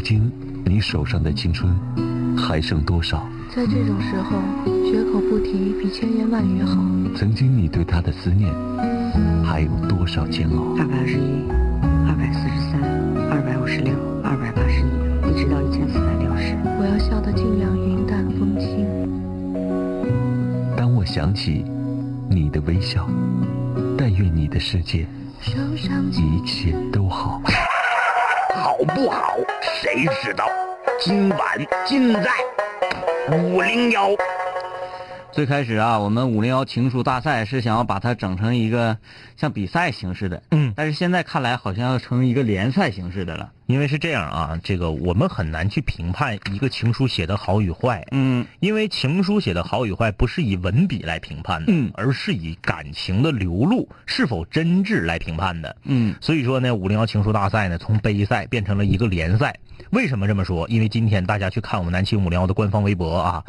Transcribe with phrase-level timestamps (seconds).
[0.00, 0.32] 如今
[0.64, 1.70] 你手上的青春
[2.34, 3.22] 还剩多少？
[3.54, 4.40] 在这种时候，
[4.90, 6.76] 绝口不提比千言万语好。
[7.14, 8.50] 曾经你对他的思念
[9.44, 10.74] 还有多少煎熬？
[10.78, 11.44] 二百二十一，
[12.08, 12.80] 二百四十三，
[13.30, 13.92] 二百五十六，
[14.24, 14.84] 二百八十一，
[15.30, 16.56] 一直到一千四百六十。
[16.78, 18.88] 我要笑得尽量云淡风轻。
[20.78, 21.62] 当我想起
[22.30, 23.06] 你的微笑，
[23.98, 25.06] 但愿你的世界
[26.10, 27.38] 一切都好。
[28.60, 29.38] 好不好？
[29.62, 30.46] 谁知道？
[31.00, 32.30] 今晚尽在
[33.32, 34.10] 五零幺。
[35.32, 38.98] 最开始啊，我们五零幺情书大赛是想要把它整成一个
[39.36, 43.52] 像比赛形式的，嗯，但是现在看来好像要成一个联赛形式的了。
[43.66, 59.54] 因为是这样啊，这个我们很难去评判一个情书写的好与坏，嗯，因为情书写的好与坏不是以文笔来评判的，嗯而是以感情的流露是否真挚来评判的，嗯所以说呢，五零幺情书大赛呢，从杯赛变成了一个联赛。
[59.90, 60.68] 为什么这么说？
[60.68, 63.44] 因为今天大家去看我们南青五零幺的官方微博啊，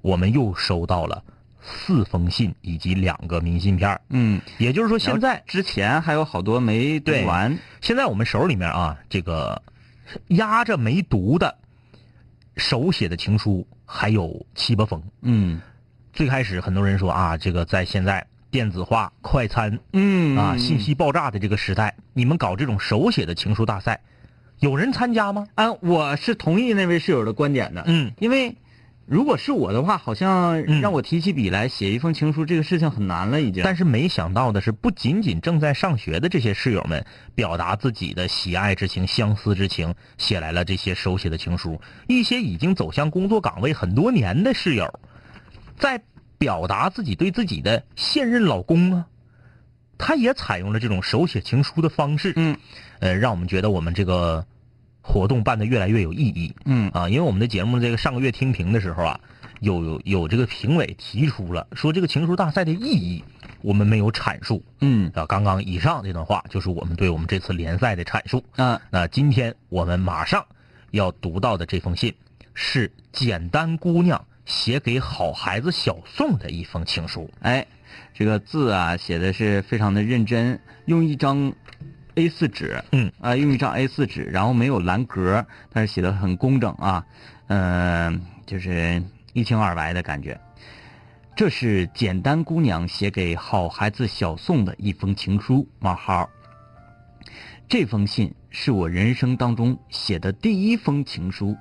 [0.00, 1.22] 我们又收到了
[1.62, 4.00] 四封信以及两个明信片儿。
[4.10, 9.62] 嗯，也就是说，现在之前还有好多没读完，现在我们手里面啊，这个
[10.28, 11.56] 压着没读的
[12.56, 15.02] 手写的情书还有七八封。
[15.22, 15.60] 嗯。
[16.12, 20.34] 最开始很多人说啊，这个在现在电子化、快餐嗯。
[20.36, 24.00] 啊、信息爆炸的这个时代，你们搞这种手写的情书大赛，
[24.60, 25.46] 有人参加吗？
[25.56, 28.56] 啊，我是同意那位室友的观点的，嗯，因为
[29.06, 33.62] 如果是我的话，好像嗯让我提起笔来写一封情书，这个事情很难了，已经。
[33.62, 44.92] 但是没想到的是，不仅仅正在上学的这些室友们表达自己的喜爱之情、相思之情，写来了这些手写的情书；一些已经走向工作岗位很多年的室友，
[45.78, 46.02] 在
[46.36, 49.06] 表达自己对自己的现任老公啊，
[49.98, 52.32] 他也采用了这种手写情书的方式。
[52.34, 52.56] 嗯，
[52.98, 54.44] 呃，让我们觉得我们这个
[55.06, 56.52] 活动办得越来越有意义。
[56.64, 59.20] 嗯啊，因为我们的节目这个上个月听评的时候啊，
[59.60, 63.24] 有有有这个评委提出了说这个情书大赛的意义，
[63.62, 65.24] 我们没有阐述嗯啊。
[65.26, 68.42] 刚刚以上这段话就是我们对我们这次联赛的阐述。
[68.56, 70.44] 啊那今天我们马上
[70.90, 72.12] 要读到的这封信，
[72.52, 77.30] 是简单姑娘写给好孩子小宋的一封情书。
[77.40, 77.66] 哎，
[78.12, 81.52] 这个字啊写的是非常的认真，用一张
[82.16, 87.04] A 4纸，嗯啊、用一张 A 4纸，然后没有蓝格，但是写的很工整啊，
[87.48, 89.02] 嗯、就是
[89.34, 90.40] 一清二白的感觉。
[91.36, 95.68] 这是简单姑娘写给好孩子小宋的一封情书。
[95.78, 96.28] 冒号。
[97.68, 101.54] 这封信是我人生当中写的第一封情书，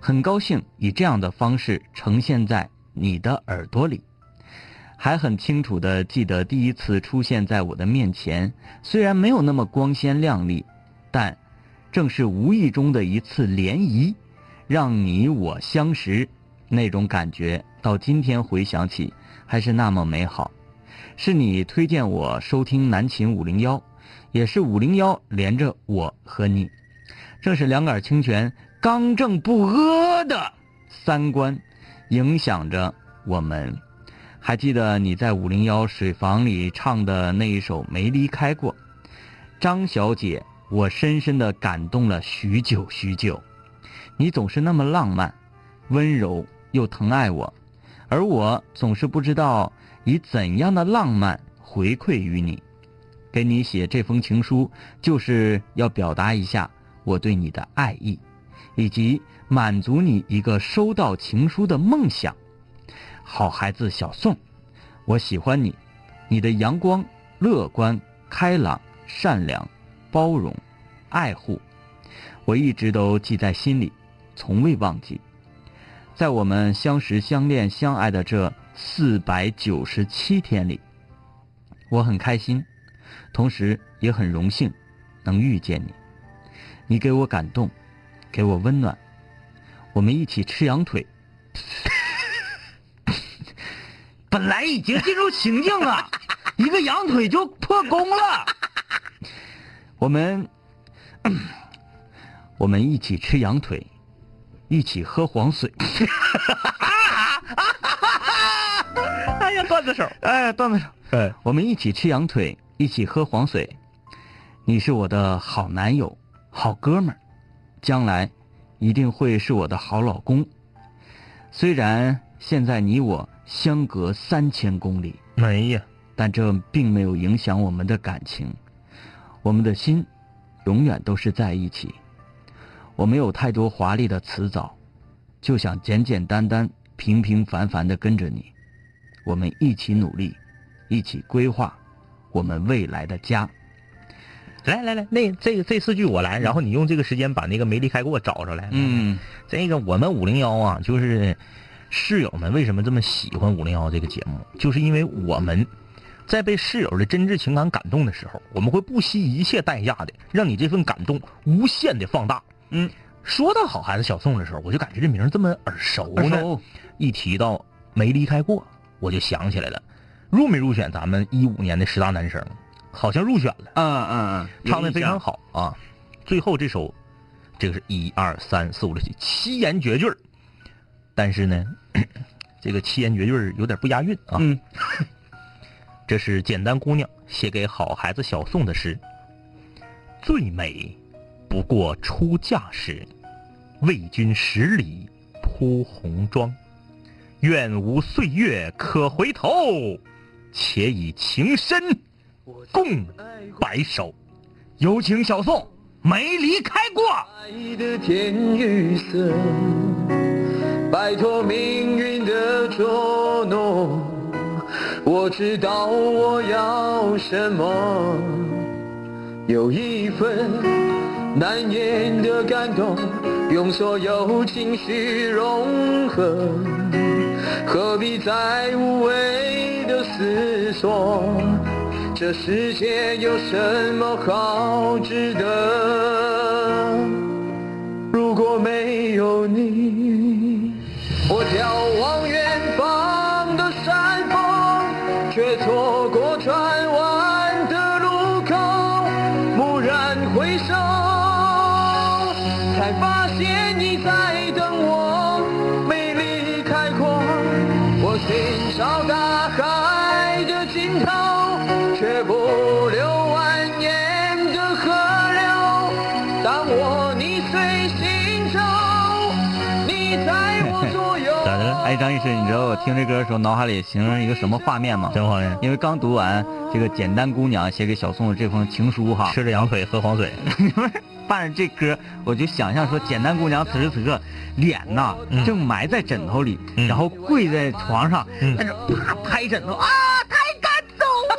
[0.00, 4.02] 很高兴以这样的方式呈现在你的耳朵里。
[5.04, 8.52] 还很清楚的记得第一次出现在我的面前，
[8.84, 10.64] 虽然没有那么光鲜亮丽，
[11.10, 11.36] 但
[11.90, 14.14] 正是无意中的一次涟漪，
[14.68, 16.28] 让你我相识，
[16.68, 19.12] 那种感觉到今天回想起
[19.44, 20.52] 还是那么美好。
[21.16, 23.82] 是你推荐我收听南秦五零幺，
[24.30, 26.70] 也是五零幺连着我和你，
[27.40, 30.52] 正是两杆清泉刚正不阿的
[30.88, 31.58] 三观，
[32.10, 32.94] 影响着
[33.26, 33.76] 我们。
[34.44, 38.74] 还记得你在五零幺水房里唱的那一首《没离开过》，
[39.60, 43.40] 张小姐，我深深的感动了许久许久。
[44.16, 45.32] 你总是那么浪漫、
[45.90, 47.54] 温柔又疼爱我，
[48.08, 49.72] 而我总是不知道
[50.02, 52.60] 以怎样的浪漫回馈于你。
[53.30, 54.68] 给你写这封情书，
[55.00, 56.68] 就是要表达一下
[57.04, 58.18] 我对你的爱意，
[58.74, 62.34] 以及满足你一个收到情书的梦想。
[63.34, 64.36] 好孩子小宋，
[65.06, 65.74] 我喜欢你，
[66.28, 67.02] 你的阳光、
[67.38, 67.98] 乐观、
[68.28, 69.66] 开朗、善良、
[70.10, 70.54] 包容、
[71.08, 71.58] 爱护，
[72.44, 73.90] 我一直都记在心里，
[74.36, 75.18] 从未忘记。
[76.14, 80.78] 在我们相识、相恋、相爱的这四百九十七天里，
[81.88, 82.62] 我很开心，
[83.32, 84.70] 同时也很荣幸
[85.24, 85.94] 能遇见你。
[86.86, 87.70] 你给我感动，
[88.30, 88.98] 给我温暖，
[89.94, 91.06] 我们一起吃羊腿。
[94.32, 96.08] 本来已经进入情境了，
[96.56, 98.46] 一个羊腿就破功了。
[99.98, 100.48] 我们，
[102.56, 103.86] 我们一起吃羊腿，
[104.68, 105.70] 一起喝黄水。
[109.38, 113.76] 哎呀，段子手，哎，段子手，哎，我们一起吃羊腿，一起喝黄水。
[114.64, 116.16] 你是我的好男友、
[116.48, 117.20] 好哥们儿，
[117.82, 118.30] 将来
[118.78, 120.46] 一定会是我的好老公。
[121.50, 125.82] 虽然现在你我相隔三千公里，没呀，
[126.14, 128.52] 但这并没有影响我们的感情，
[129.42, 130.04] 我们的心
[130.66, 131.94] 永远都是在一起。
[132.94, 134.76] 我没有太多华丽的辞藻，
[135.40, 138.44] 就想简简单单、平平凡凡的跟着你，
[139.24, 140.36] 我们一起努力，
[140.88, 141.76] 一起规划
[142.30, 143.48] 我们未来的家。
[144.64, 148.68] 来来来，那这个这四句我来，然后你用这个时间把那个没离开给我找出来。
[148.70, 149.18] 嗯，
[149.48, 151.36] 这个我们五零幺啊，就是
[151.94, 155.64] 室友们为什么这么喜欢五零幺这个节目，就是因为我们
[156.26, 162.42] 在被室友的真挚情感感动的时候，我们会不惜一切代价的让你这份感动无限的放大。
[162.70, 162.88] 嗯，
[163.22, 166.58] 说到好孩子小宋的时候，我就感觉这名儿这么耳熟呢。
[166.96, 167.62] 一提到
[167.92, 168.66] 没离开过，
[168.98, 169.82] 我就想起来了，
[170.30, 172.42] 入没入选咱们一五年的十大男生？
[172.90, 173.70] 好像入选了。
[173.74, 175.76] 嗯嗯嗯，唱的非常好啊！
[176.24, 176.94] 最后这首，
[177.58, 180.16] 这个是一二三四五六七七言绝句儿
[181.14, 181.64] 但是呢，
[182.60, 184.38] 这个七言绝句儿有点不押韵啊。
[184.40, 184.58] 嗯，
[186.06, 188.98] 这是简单姑娘写给好孩子小宋的诗。
[190.22, 190.96] 最美
[191.48, 193.06] 不过出嫁时，
[193.80, 195.08] 为君十里
[195.42, 196.54] 铺红妆。
[197.40, 199.98] 愿无岁月可回头，
[200.52, 201.82] 且以情深
[202.70, 203.04] 共
[203.58, 204.14] 白首。
[204.78, 205.68] 有请小宋，
[206.02, 207.04] 没离开过。
[207.40, 209.34] 爱的天与色，
[210.92, 213.98] 摆脱命运的捉弄。
[215.04, 218.14] 我知道我要什么，
[219.46, 220.50] 有一份
[221.34, 222.94] 难言的感动，
[223.50, 226.36] 用所有情绪融合，
[227.64, 231.24] 何必再无谓的思索？
[232.14, 236.98] 这世界有什么好值得？
[238.12, 240.51] 如果没有你，
[241.28, 242.41] 我眺望远
[272.02, 275.12] 张医师，你知道我听这歌的时候，脑海里形成一个什么画面吗？
[275.14, 275.56] 什么画面？
[275.62, 280.32] 因为刚读完这个简单姑娘写给小宋的这封情书哈，吃着羊腿喝黄水。
[281.28, 284.20] 伴着这歌，我就想象说，简单姑娘此时此刻
[284.56, 289.86] 脸呐、嗯正埋在枕头里，嗯然后跪在床上，嗯在这啪拍枕头啊，
[290.28, 291.36] 太感动了！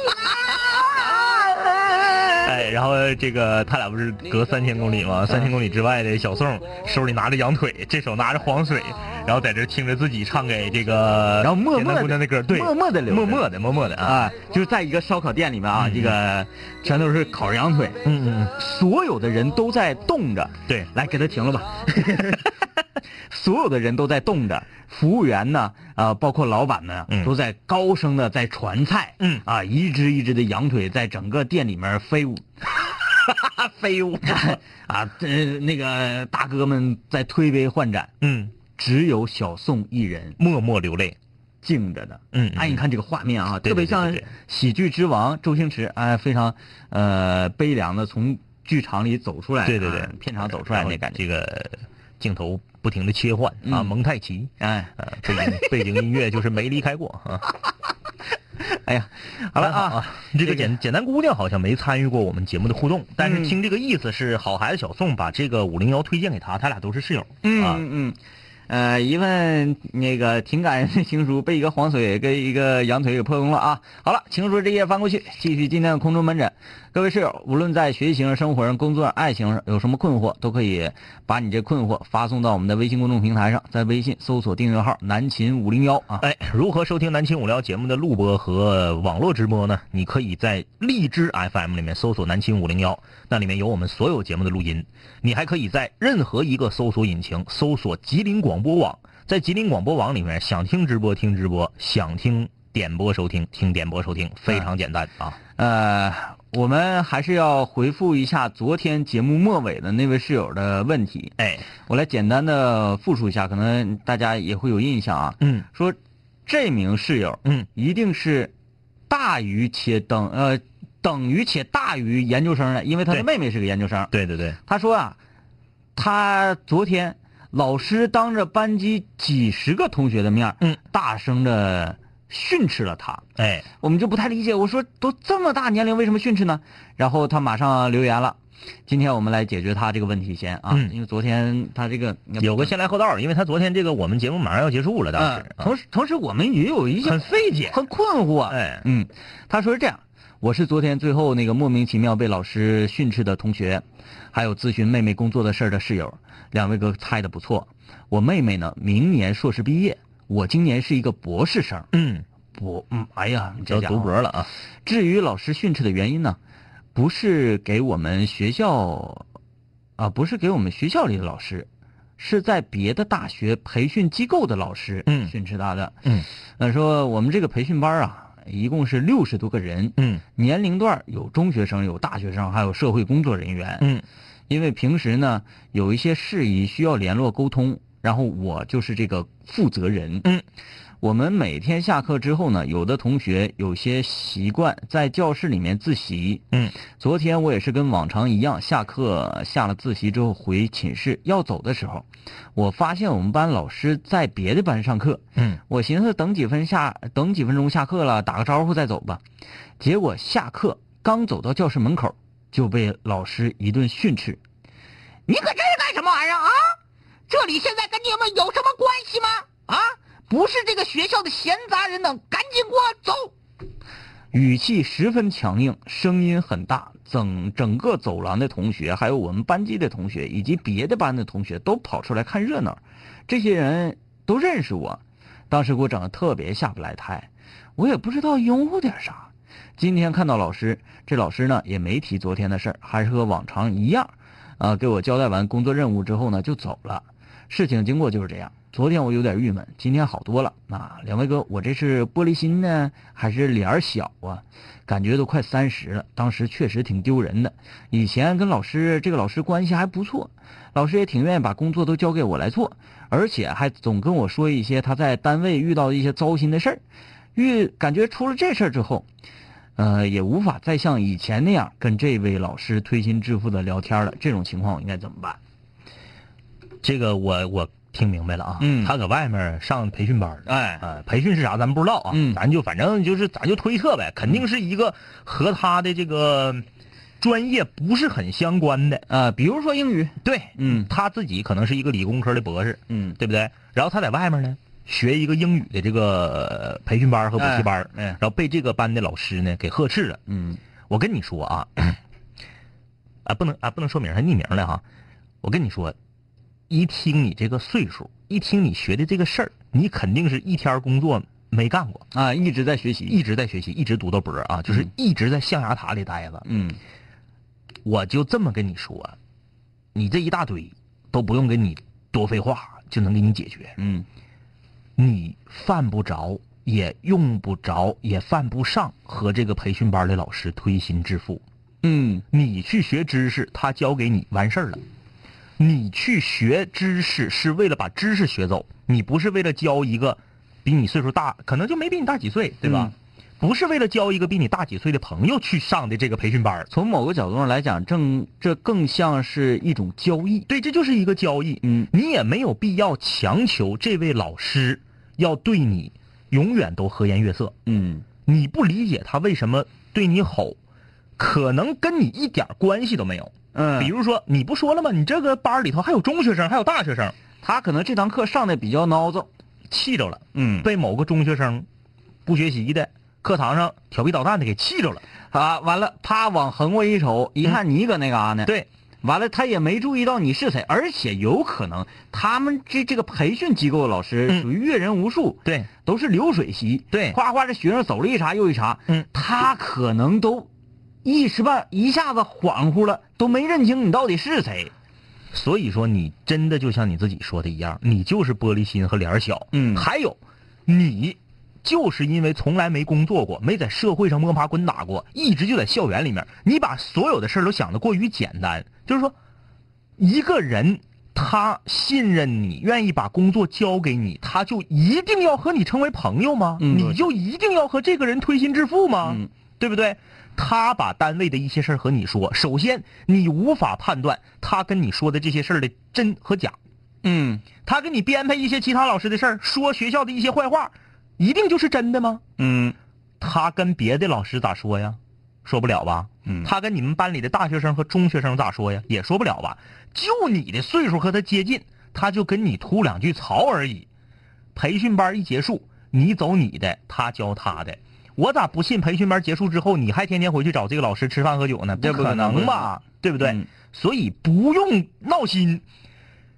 [2.48, 5.25] 哎，然后这个他俩不是隔三千公里吗？
[5.25, 6.57] 三千公里之外的小宋
[6.88, 8.81] 手里拿着羊腿，这手拿着黄水，
[9.25, 16.45] 然后在这听着自己唱给这个，然后默默姑娘的歌，对，默默的流默默的，默默的啊，啊，就是在一个烧烤店里面啊，嗯这个
[16.83, 21.63] 全都是烤着羊腿，嗯嗯嗯，所有的人都在动着，对，来给他停了吧。
[23.31, 29.41] 所有的人都在动着，服务员呢，啊、包括老板们都在高声的在传菜，嗯。
[29.43, 32.37] 啊，一只一只的羊腿在整个店里面飞舞，
[33.81, 34.17] 飞舞。
[34.87, 38.49] 啊，这那个大哥们在推杯换盏，嗯，
[38.83, 41.15] 只有小宋一人默默流泪，
[41.62, 42.19] 静着的。
[42.33, 44.13] 嗯，哎，你看这个画面啊，特别像
[44.50, 46.53] 喜剧之王周星驰，哎，非常
[46.89, 51.18] 呃悲凉的从剧场里走出来，对对对啊片场走出来那感觉。
[51.18, 51.71] 这个
[52.19, 57.40] 镜头不停的切换啊，嗯蒙太奇，哎，呃，背景 背景音乐就是没离开过啊。
[58.83, 59.07] 哎呀，
[59.54, 67.25] 好了啊，啊，这个简简单姑娘好像没参与过我们节目的互动，但是嗯听这个意思是好孩子小宋把这个五零幺推荐给他，他俩都是室友。
[67.44, 68.13] 嗯嗯，
[68.73, 73.80] 呃，一份那个情感情书被一个黄水跟一个羊腿给破功了啊！
[74.03, 76.51] 好了，情书这页翻过去，继续今天的空中门诊。
[76.94, 80.92] 各位室友，无论在学习上、生活上、工作上、爱情上有什么困惑，都可以
[81.26, 86.19] 把你这困惑发送到我们的微信公众平台上，在微信搜索订阅号“南秦五零幺”啊。
[86.21, 89.81] 哎，如何收听南秦五聊节目的录播和网络直播呢？
[89.90, 94.85] 你可以在荔枝 FM 里面搜索南秦五零幺，那里面有我们所有节目的录音。
[95.19, 105.33] 你还可以在任何一个搜索引擎搜索吉林广播网，在吉林广播网里面想听直播听直播，想听点播收听听点播收听，非常简单啊。
[105.56, 106.14] 呃，
[106.56, 111.31] 我们还是要回复一下昨天节目末尾的那位室友的问题。
[111.38, 111.57] 哎，
[111.88, 115.33] 我来简单的复述一下，可能大家也会有印象啊。
[115.40, 115.92] 嗯说
[116.45, 118.54] 这名室友嗯一定是
[119.07, 120.60] 大于且等呃
[121.02, 124.07] 等于且大于研究生的，因为他的妹妹是个研究生。
[124.12, 125.18] 对对对，他说啊，
[125.95, 127.16] 他昨天
[127.50, 131.98] 老师当着班级几十个同学的面，嗯，大声的
[132.33, 133.18] 训斥了他。
[133.37, 136.59] 哎，我们就不太理解，我说都这么大年龄，为什么训斥呢？
[136.97, 138.35] 然后他马上留言了，
[138.85, 147.71] 今天我们来解决他这个问题先啊，嗯因为昨天他这个有个先来后到，因为他昨天这个我们节目马上要结束了，当啊时，啊同时同时我们也有一些很费解。
[147.73, 149.06] 很困惑，哎，嗯，
[149.47, 149.99] 他说是这样，
[150.40, 153.81] 我是昨天最后那个莫名其妙被老师训斥的同学，
[154.31, 156.18] 还有咨询妹妹工作的事儿的室友，
[156.52, 157.68] 两位哥猜的不错。
[158.09, 164.47] 我妹妹呢，明年硕士毕业，我今年是一个博士生，嗯，博，嗯，哎呀，你这要读博了啊。
[164.85, 166.37] 至于老师训斥的原因呢，
[166.94, 169.25] 不是给我们学校，
[169.95, 171.68] 啊，不是给我们学校里的老师，
[172.18, 175.27] 是在别的大学培训机构的老师嗯。
[175.27, 175.94] 训斥他的。
[176.03, 176.23] 嗯，
[176.57, 180.19] 呃，说我们这个培训班啊，一共是六十多个人，嗯。
[180.35, 183.77] 年龄段有中学生，有大学生，还有社会工作人员。
[183.81, 184.01] 嗯。
[184.49, 190.19] 因为平时呢有一些事宜需要联络沟通，然后我就是这个负责人。
[190.26, 190.44] 嗯，
[191.00, 196.42] 我们每天下课之后呢，有的同学有些习惯在教室里面自习。
[196.52, 196.69] 嗯，
[197.00, 202.06] 昨天我也是跟往常一样，下课下了自习之后回寝室要走的时候，
[202.54, 205.22] 我发现我们班老师在别的班上课。
[205.36, 209.22] 嗯我寻思等几分下等几分钟下课了，打个招呼再走吧。
[209.80, 212.14] 结果下课刚走到教室门口，
[212.52, 214.38] 就被老师一顿训斥。
[215.26, 216.50] 你搁这儿干什么玩意儿啊？
[217.33, 219.28] 这里现在跟你们有什么关系吗？
[219.66, 219.75] 啊，
[220.30, 223.33] 不是这个学校的闲杂人等，赶紧给我走！
[224.30, 232.78] 语气十分强硬，声音很大，整整个走廊的同学，还有我们班级的同学，以及别的班的同学都跑出来看热闹。
[233.28, 233.97] 这些人
[234.28, 234.99] 都认识我，
[235.49, 237.31] 当时给我整的特别下不来台，
[237.73, 239.30] 我也不知道拥护点啥。
[239.75, 244.07] 今天看到老师，这老师呢也没提昨天的事儿，还是和往常一样，
[244.59, 247.02] 啊，给我交代完工作任务之后呢就走了。
[247.56, 248.52] 事情经过就是这样。
[248.72, 250.54] 昨天我有点郁闷，今天好多了。
[250.69, 254.42] 啊，两位哥，我这是玻璃心呢，还是脸儿小啊？
[254.88, 257.54] 感觉都快三十了，当时确实挺丢人的。
[257.92, 260.31] 以前跟老师这个老师关系还不错，
[260.74, 262.76] 老师也挺愿意把工作都交给我来做，
[263.10, 266.80] 而且还总跟我说一些他在单位遇到的一些糟心的事儿。
[267.36, 269.06] 遇感觉出了这事儿之后，
[269.76, 274.16] 呃，也无法再像以前那样跟这位老师推心置腹的聊天了。
[274.19, 275.36] 这种情况我应该怎么办？
[276.83, 278.57] 这个我我听明白了啊。
[278.61, 282.11] 嗯他搁外面上培训班儿哎啊，培训是啥咱不知道啊。
[282.13, 286.56] 嗯咱就反正就是咱就推测呗，肯定是一个和他的这个
[287.21, 289.02] 专业不是很相关的。
[289.07, 293.49] 呃，比如说英语，对，嗯他自己可能是一个理工科的博士，嗯，对不对？
[293.73, 300.19] 然后他在外面呢学一个英语的这个呃培训班和补习班儿，哎哎然后被这个班的老师呢给呵斥了。
[300.25, 300.57] 嗯
[300.90, 301.68] 我跟你说啊，
[303.23, 304.83] 啊不能啊不能说名儿，还匿名的哈。
[305.42, 305.94] 我跟你说，
[306.73, 316.42] 一听你这个岁数，一听你学的这个事儿，你肯定是一天工作没干过，啊，一直在学习，一直在学习，一直读到博啊，就是一直在象牙塔里待着。
[316.47, 316.73] 嗯
[317.83, 319.07] 我就这么跟你说，
[319.94, 320.68] 你这一大堆
[321.11, 321.77] 都不用跟你
[322.09, 323.69] 多废话，就能给你解决。
[323.77, 324.03] 嗯
[324.95, 331.39] 你犯不着，也用不着，也犯不上和这个培训班的老师推心置腹。
[331.83, 334.80] 嗯你去学知识，他教给你完事儿了。
[335.57, 340.18] 你去学知识是为了把知识学走，你不是为了教一个
[340.64, 342.92] 比你岁数大，可能就没比你大几岁，对吧？
[343.40, 350.40] 不是为了交一个比你大几岁的朋友去上的这个培训班从某个角度上来讲，正这更像是一种交易。
[350.40, 351.60] 对，这就是一个交易。
[351.62, 354.81] 嗯你也没有必要强求这位老师
[355.18, 355.92] 要对你
[356.30, 357.54] 永远都和颜悦色。
[357.66, 360.56] 嗯你不理解他为什么对你吼，
[361.18, 363.30] 可能跟你一点关系都没有。
[363.54, 364.92] 嗯，比如说，你不说了吗？
[364.92, 369.26] 你这个班里头还有中学生，还有大学生，他可能这堂课上的比较孬子，
[369.69, 370.62] 气着了，嗯。
[370.64, 371.66] 被某个中学生
[372.26, 372.90] 不学习的
[373.22, 375.02] 课堂上调皮捣蛋的给气着了。
[375.30, 378.68] 啊，完了，啪往横过一瞅，一看你搁那嘎呢，，对，
[379.02, 384.42] 完了他也没注意到你是谁，而且有可能他们这这个培训机构的老师嗯。
[384.42, 387.12] 属于阅人无数，对，都是流水席，对。
[387.12, 390.48] 夸夸这学生走了一茬又一茬，嗯，他可能都
[391.04, 394.72] 一时半一下子恍惚了，都没认清你到底是谁，
[395.33, 399.48] 所以说你真的就像你自己说的一样，你就是玻璃心和脸儿小。
[399.52, 400.16] 嗯还有，
[400.66, 401.18] 你
[401.62, 408.66] 就是因为从来没工作过，没在社会上摸爬滚打过，一直就在校园里面，你把所有的事儿都想得过于简单。
[408.86, 409.14] 就是说，
[409.98, 410.80] 一个人
[411.14, 416.57] 他信任你，愿意把工作交给你，他就一定要和你成为朋友吗？
[416.62, 419.14] 嗯你就一定要和这个人推心置腹吗？
[419.18, 419.30] 嗯
[419.63, 419.95] 对不对？
[420.35, 426.51] 他把单位的一些事儿和你说，首先你无法判断他跟你说的这些事儿的真和假。
[427.03, 430.69] 嗯他给你编排一些其他老师的事儿，说学校的一些坏话，
[431.15, 432.19] 一定就是真的吗？
[432.39, 432.73] 嗯
[433.21, 434.95] 他跟别的老师咋说呀？
[435.45, 436.07] 说不了吧？
[436.25, 438.83] 嗯他跟你们班里的大学生和中学生咋说呀？
[438.89, 439.57] 也说不了吧？
[439.93, 441.61] 就你的岁数和他接近，
[441.93, 443.87] 他就跟你吐两句槽而已。
[444.55, 447.77] 培训班一结束，你走你的，他教他的。
[448.15, 451.77] 我咋不信培训班结束之后，你还天天回去找这个老师吃饭喝酒呢？
[451.81, 452.81] 这不可能能吧？
[453.01, 453.29] 对不对？
[453.29, 455.59] 嗯所以不用闹心。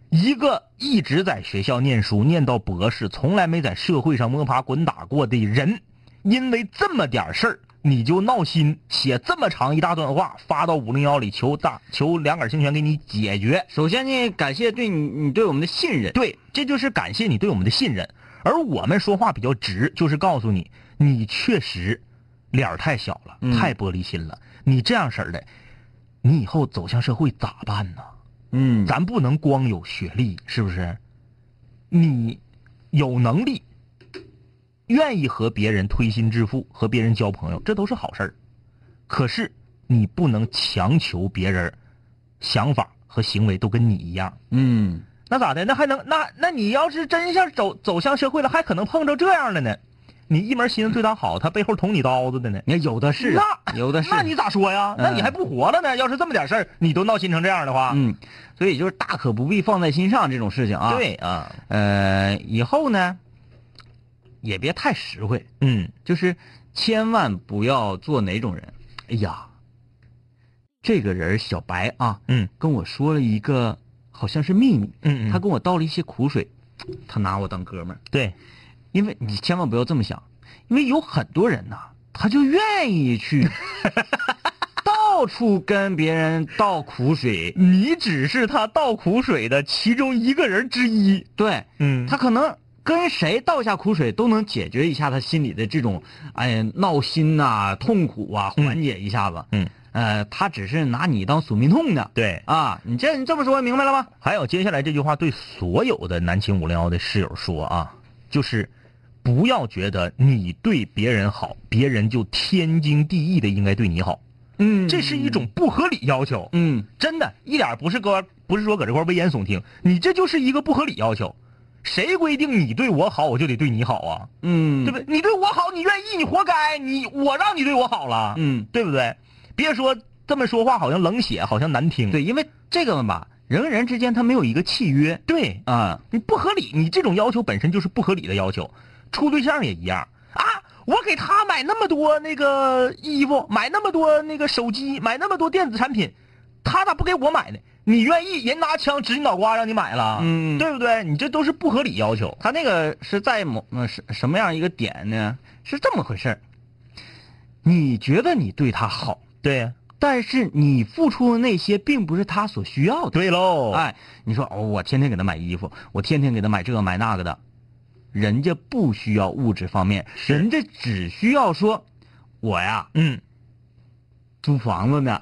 [0.09, 5.81] 一个一直在学校念书，念到博士，从来没在社会上摸爬滚打过的人，
[6.23, 13.65] 因为这么点事儿你就闹心，写这么长一大段话发到五零幺里求大求两杆清泉给你解决。
[13.67, 16.13] 首先呢，感谢对你你对我们的信任。
[16.13, 18.07] 对，这就是感谢你对我们的信任。
[18.45, 22.01] 而我们说话比较直，就是告诉你，你确实
[22.51, 24.39] 脸儿太小了，嗯太玻璃心了。
[24.63, 25.43] 你这样式儿的，
[26.21, 28.01] 你以后走向社会咋办呢？
[28.51, 30.97] 嗯，咱不能光有学历，是不是？
[31.89, 32.39] 你
[32.91, 33.61] 有能力，
[34.87, 38.35] 愿意和别人推心置腹，和别人交朋友，这都是好事儿。
[39.07, 39.51] 可是
[39.87, 41.73] 你不能强求别人
[42.39, 44.37] 想法和行为都跟你一样。
[44.51, 45.65] 嗯，那咋的？
[45.65, 49.77] 那还能那那你要是真像走走向社会了，还可能碰着这样的呢。
[50.27, 52.61] 你一门心思对他好，他背后捅你刀子的呢。
[52.65, 54.09] 你看有的是啊，那有的是。
[54.09, 54.95] 那你咋说呀？
[54.97, 55.95] 那你还不活了呢？
[55.97, 58.15] 要是这么点事儿，你都闹心成这样的话，嗯，
[58.57, 63.17] 所以就是大可不必放在心上这种事情啊。，对啊，呃，以后呢，
[64.41, 66.35] 也别太实惠，嗯就是
[66.73, 68.73] 千万不要做哪种人。
[69.09, 69.45] 哎呀，
[70.81, 73.77] 这个人小白啊，嗯跟我说了一个
[74.09, 76.49] 好像是秘密，嗯嗯，他跟我倒了一些苦水，
[77.07, 77.99] 他拿我当哥们儿。
[78.09, 78.33] 对，
[78.95, 80.23] 因为你千万不要这么想，
[80.69, 81.75] 因为有很多人呐，
[82.13, 83.45] 他就愿意去
[84.85, 91.25] 到处跟别人倒苦水， 你只是他倒苦水的其中一个人之一。
[91.35, 96.01] 对嗯他可能跟谁倒下苦水都能解决一下他心里的这种
[96.33, 99.43] 哎呀闹心呐、痛苦啊，嗯缓解一下子。
[99.51, 102.11] 嗯，呃，他只是拿你当宿命痛的。
[102.13, 104.07] 对，啊，你这你这么说明白了吗？
[104.19, 107.91] 还有接下来这句话对所有的南秦五零幺的室友说啊，
[108.29, 108.69] 就是
[109.25, 114.19] 不要觉得你对别人好，别人就天经地义的应该对你好，
[114.59, 116.47] 嗯这是一种不合理要求。
[116.51, 121.35] 嗯真的，一点不是搁不是说搁这块危言耸听，你这就是一个不合理要求。
[121.81, 124.29] 谁规定你对我好，我就得对你好啊？
[124.43, 125.05] 嗯，对不对？
[125.07, 126.77] 你对我好，你愿意，你活该。
[126.77, 129.15] 你我让你对我好了，嗯，对不对？
[129.55, 132.11] 别说这么说话好像冷血，好像难听。
[132.11, 135.99] 对，因为这个吧，人跟人之间他没有一个契约对，啊。
[136.11, 138.69] 你不合理，你这种要求本身就是不合理的要求。
[139.15, 140.43] 处对象也一样啊，
[140.85, 146.13] 我给他买那么多那个衣服，买那么多那个手机，买那么多电子产品，
[146.63, 147.57] 他咋不给我买呢？
[147.87, 151.03] 你愿意，人拿枪指你脑瓜让你买了，嗯对不对？
[151.03, 152.35] 你这都是不合理要求。
[152.39, 155.37] 他那个是在某呃什什么样一个点呢？
[155.63, 156.39] 是这么回事儿
[157.63, 163.11] 你觉得你对他好，对，但是你付出的那些并不是他所需要的。
[163.11, 167.37] 对喽，哎，你说哦，我天天给他买衣服，我天天给他买这个买那个的，
[168.15, 171.85] 人家不需要物质方面，人家只需要说，
[172.39, 173.19] 我呀嗯，
[174.41, 175.21] 租房子呢，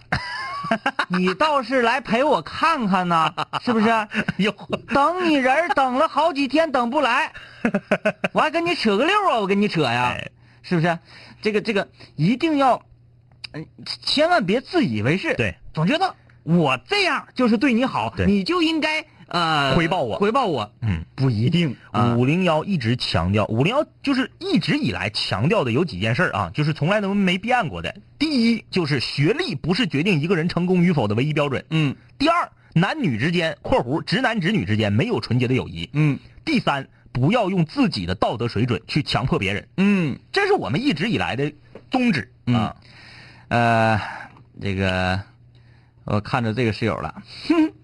[1.09, 3.33] 你倒是来陪我看看呢，
[3.65, 3.87] 是不是？
[4.37, 4.51] 有
[4.89, 7.33] 等你人等了好几天等不来，
[8.31, 9.39] 我还跟你扯个溜啊！
[9.39, 10.29] 我跟你扯呀，哎
[10.61, 10.99] 是不是？
[11.41, 12.79] 这个这个一定要，
[13.53, 13.65] 嗯，
[14.05, 15.33] 千万别自以为是。
[15.33, 20.71] 对，总觉得我这样就是对你好，你就应该呃回报我回报我。
[20.81, 21.03] 嗯。
[21.15, 22.15] 不一定啊。
[22.15, 27.95] 五零幺一直强调，五零幺就是一直以来强调的有几件事儿啊，就是从来都没变过的。
[28.17, 31.63] 第一，就是学历不是决定一个人成功与否的唯一标准。
[31.69, 35.89] 嗯第二，男女之间（括弧直男直女之间）没有纯洁的友谊。
[35.93, 41.53] 嗯第三，不要用自己的道德水准去强迫别人，嗯这是我们一直以来的
[41.91, 42.75] 宗旨啊。
[43.49, 44.01] 呃，
[44.59, 45.21] 这个
[46.05, 47.71] 我看着这个室友了，哼，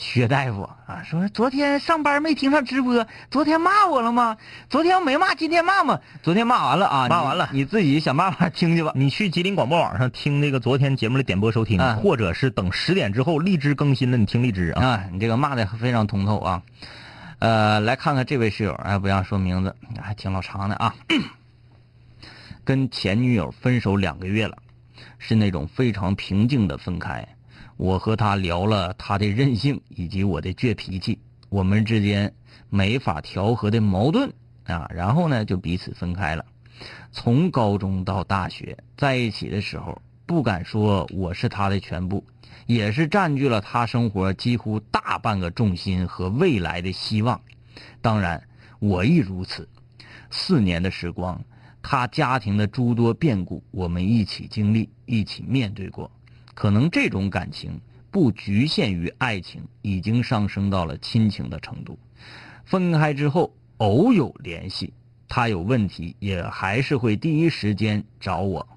[0.00, 4.38] 薛大夫啊，说昨天上班没听上直播，昨天骂我了吗？
[4.70, 6.00] 昨天没骂，今天骂吗？
[6.22, 8.92] 昨天骂完了啊，骂完了你自己想办法听去吧。
[8.96, 14.84] 你去吉林广播网上听那个昨天节目的点播收听，啊或者是等十点之后荔枝更新了，你听荔枝啊。
[14.84, 16.62] 啊，你这个骂的非常通透啊。
[17.38, 20.94] 呃，来看看这位室友，哎，不要说名字，还挺老长的啊。
[22.64, 24.56] 跟前女友分手两个月了，
[25.18, 27.28] 是那种非常平静的分开。
[27.76, 31.18] 我和他聊了他的任性以及我的倔脾气，
[31.48, 32.32] 我们之间
[32.68, 34.32] 没法调和的矛盾
[34.64, 36.44] 啊，然后呢就彼此分开了。
[37.12, 42.24] 从高中到大学在一起的时候，不敢说我是他的全部，
[42.66, 47.40] 也是占据了他生活几乎大半个重心和未来的希望。
[48.00, 48.42] 当然，
[48.78, 49.68] 我亦如此。
[50.30, 51.44] 四年的时光，
[51.82, 56.10] 他家庭的诸多变故，我们一起经历，一起面对过。
[56.60, 61.98] 可能这种感情不局限于爱情，已经上升到了亲情的程度。
[62.66, 64.92] 分开之后，偶有联系，
[65.26, 68.68] 他有问题也还是会第一时间找我。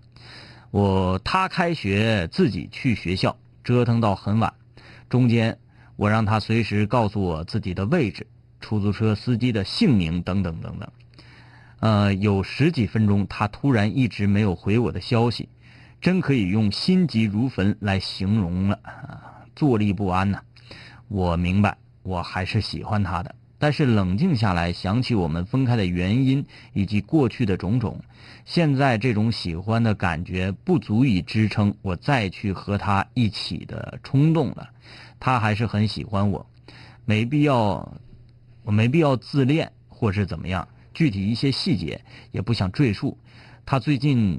[0.72, 4.54] 我他开学自己去学校，折腾到很晚，
[5.10, 5.60] 中间
[5.98, 8.26] 我让他随时告诉我自己的位置、
[8.62, 10.90] 出租车司机的姓名等等等等。
[11.82, 15.50] 呃，有十几分钟，他突然一直没有回我的消息，
[16.04, 20.42] 真可以用心急如焚来形容了，啊坐立不安呐、
[21.08, 28.02] 我明白，我还是喜欢他的，但是冷静下来，想起我们分开的原因以及过去的种种，
[28.44, 34.72] 现在这种喜欢的感觉不足以支撑我再去和他一起的冲动了。
[35.22, 36.46] 他还是很喜欢我，
[37.06, 37.98] 没必要，
[38.64, 40.68] 我没必要自恋或是怎么样。
[40.94, 43.18] 具体一些细节也不想赘述。
[43.66, 44.38] 他最近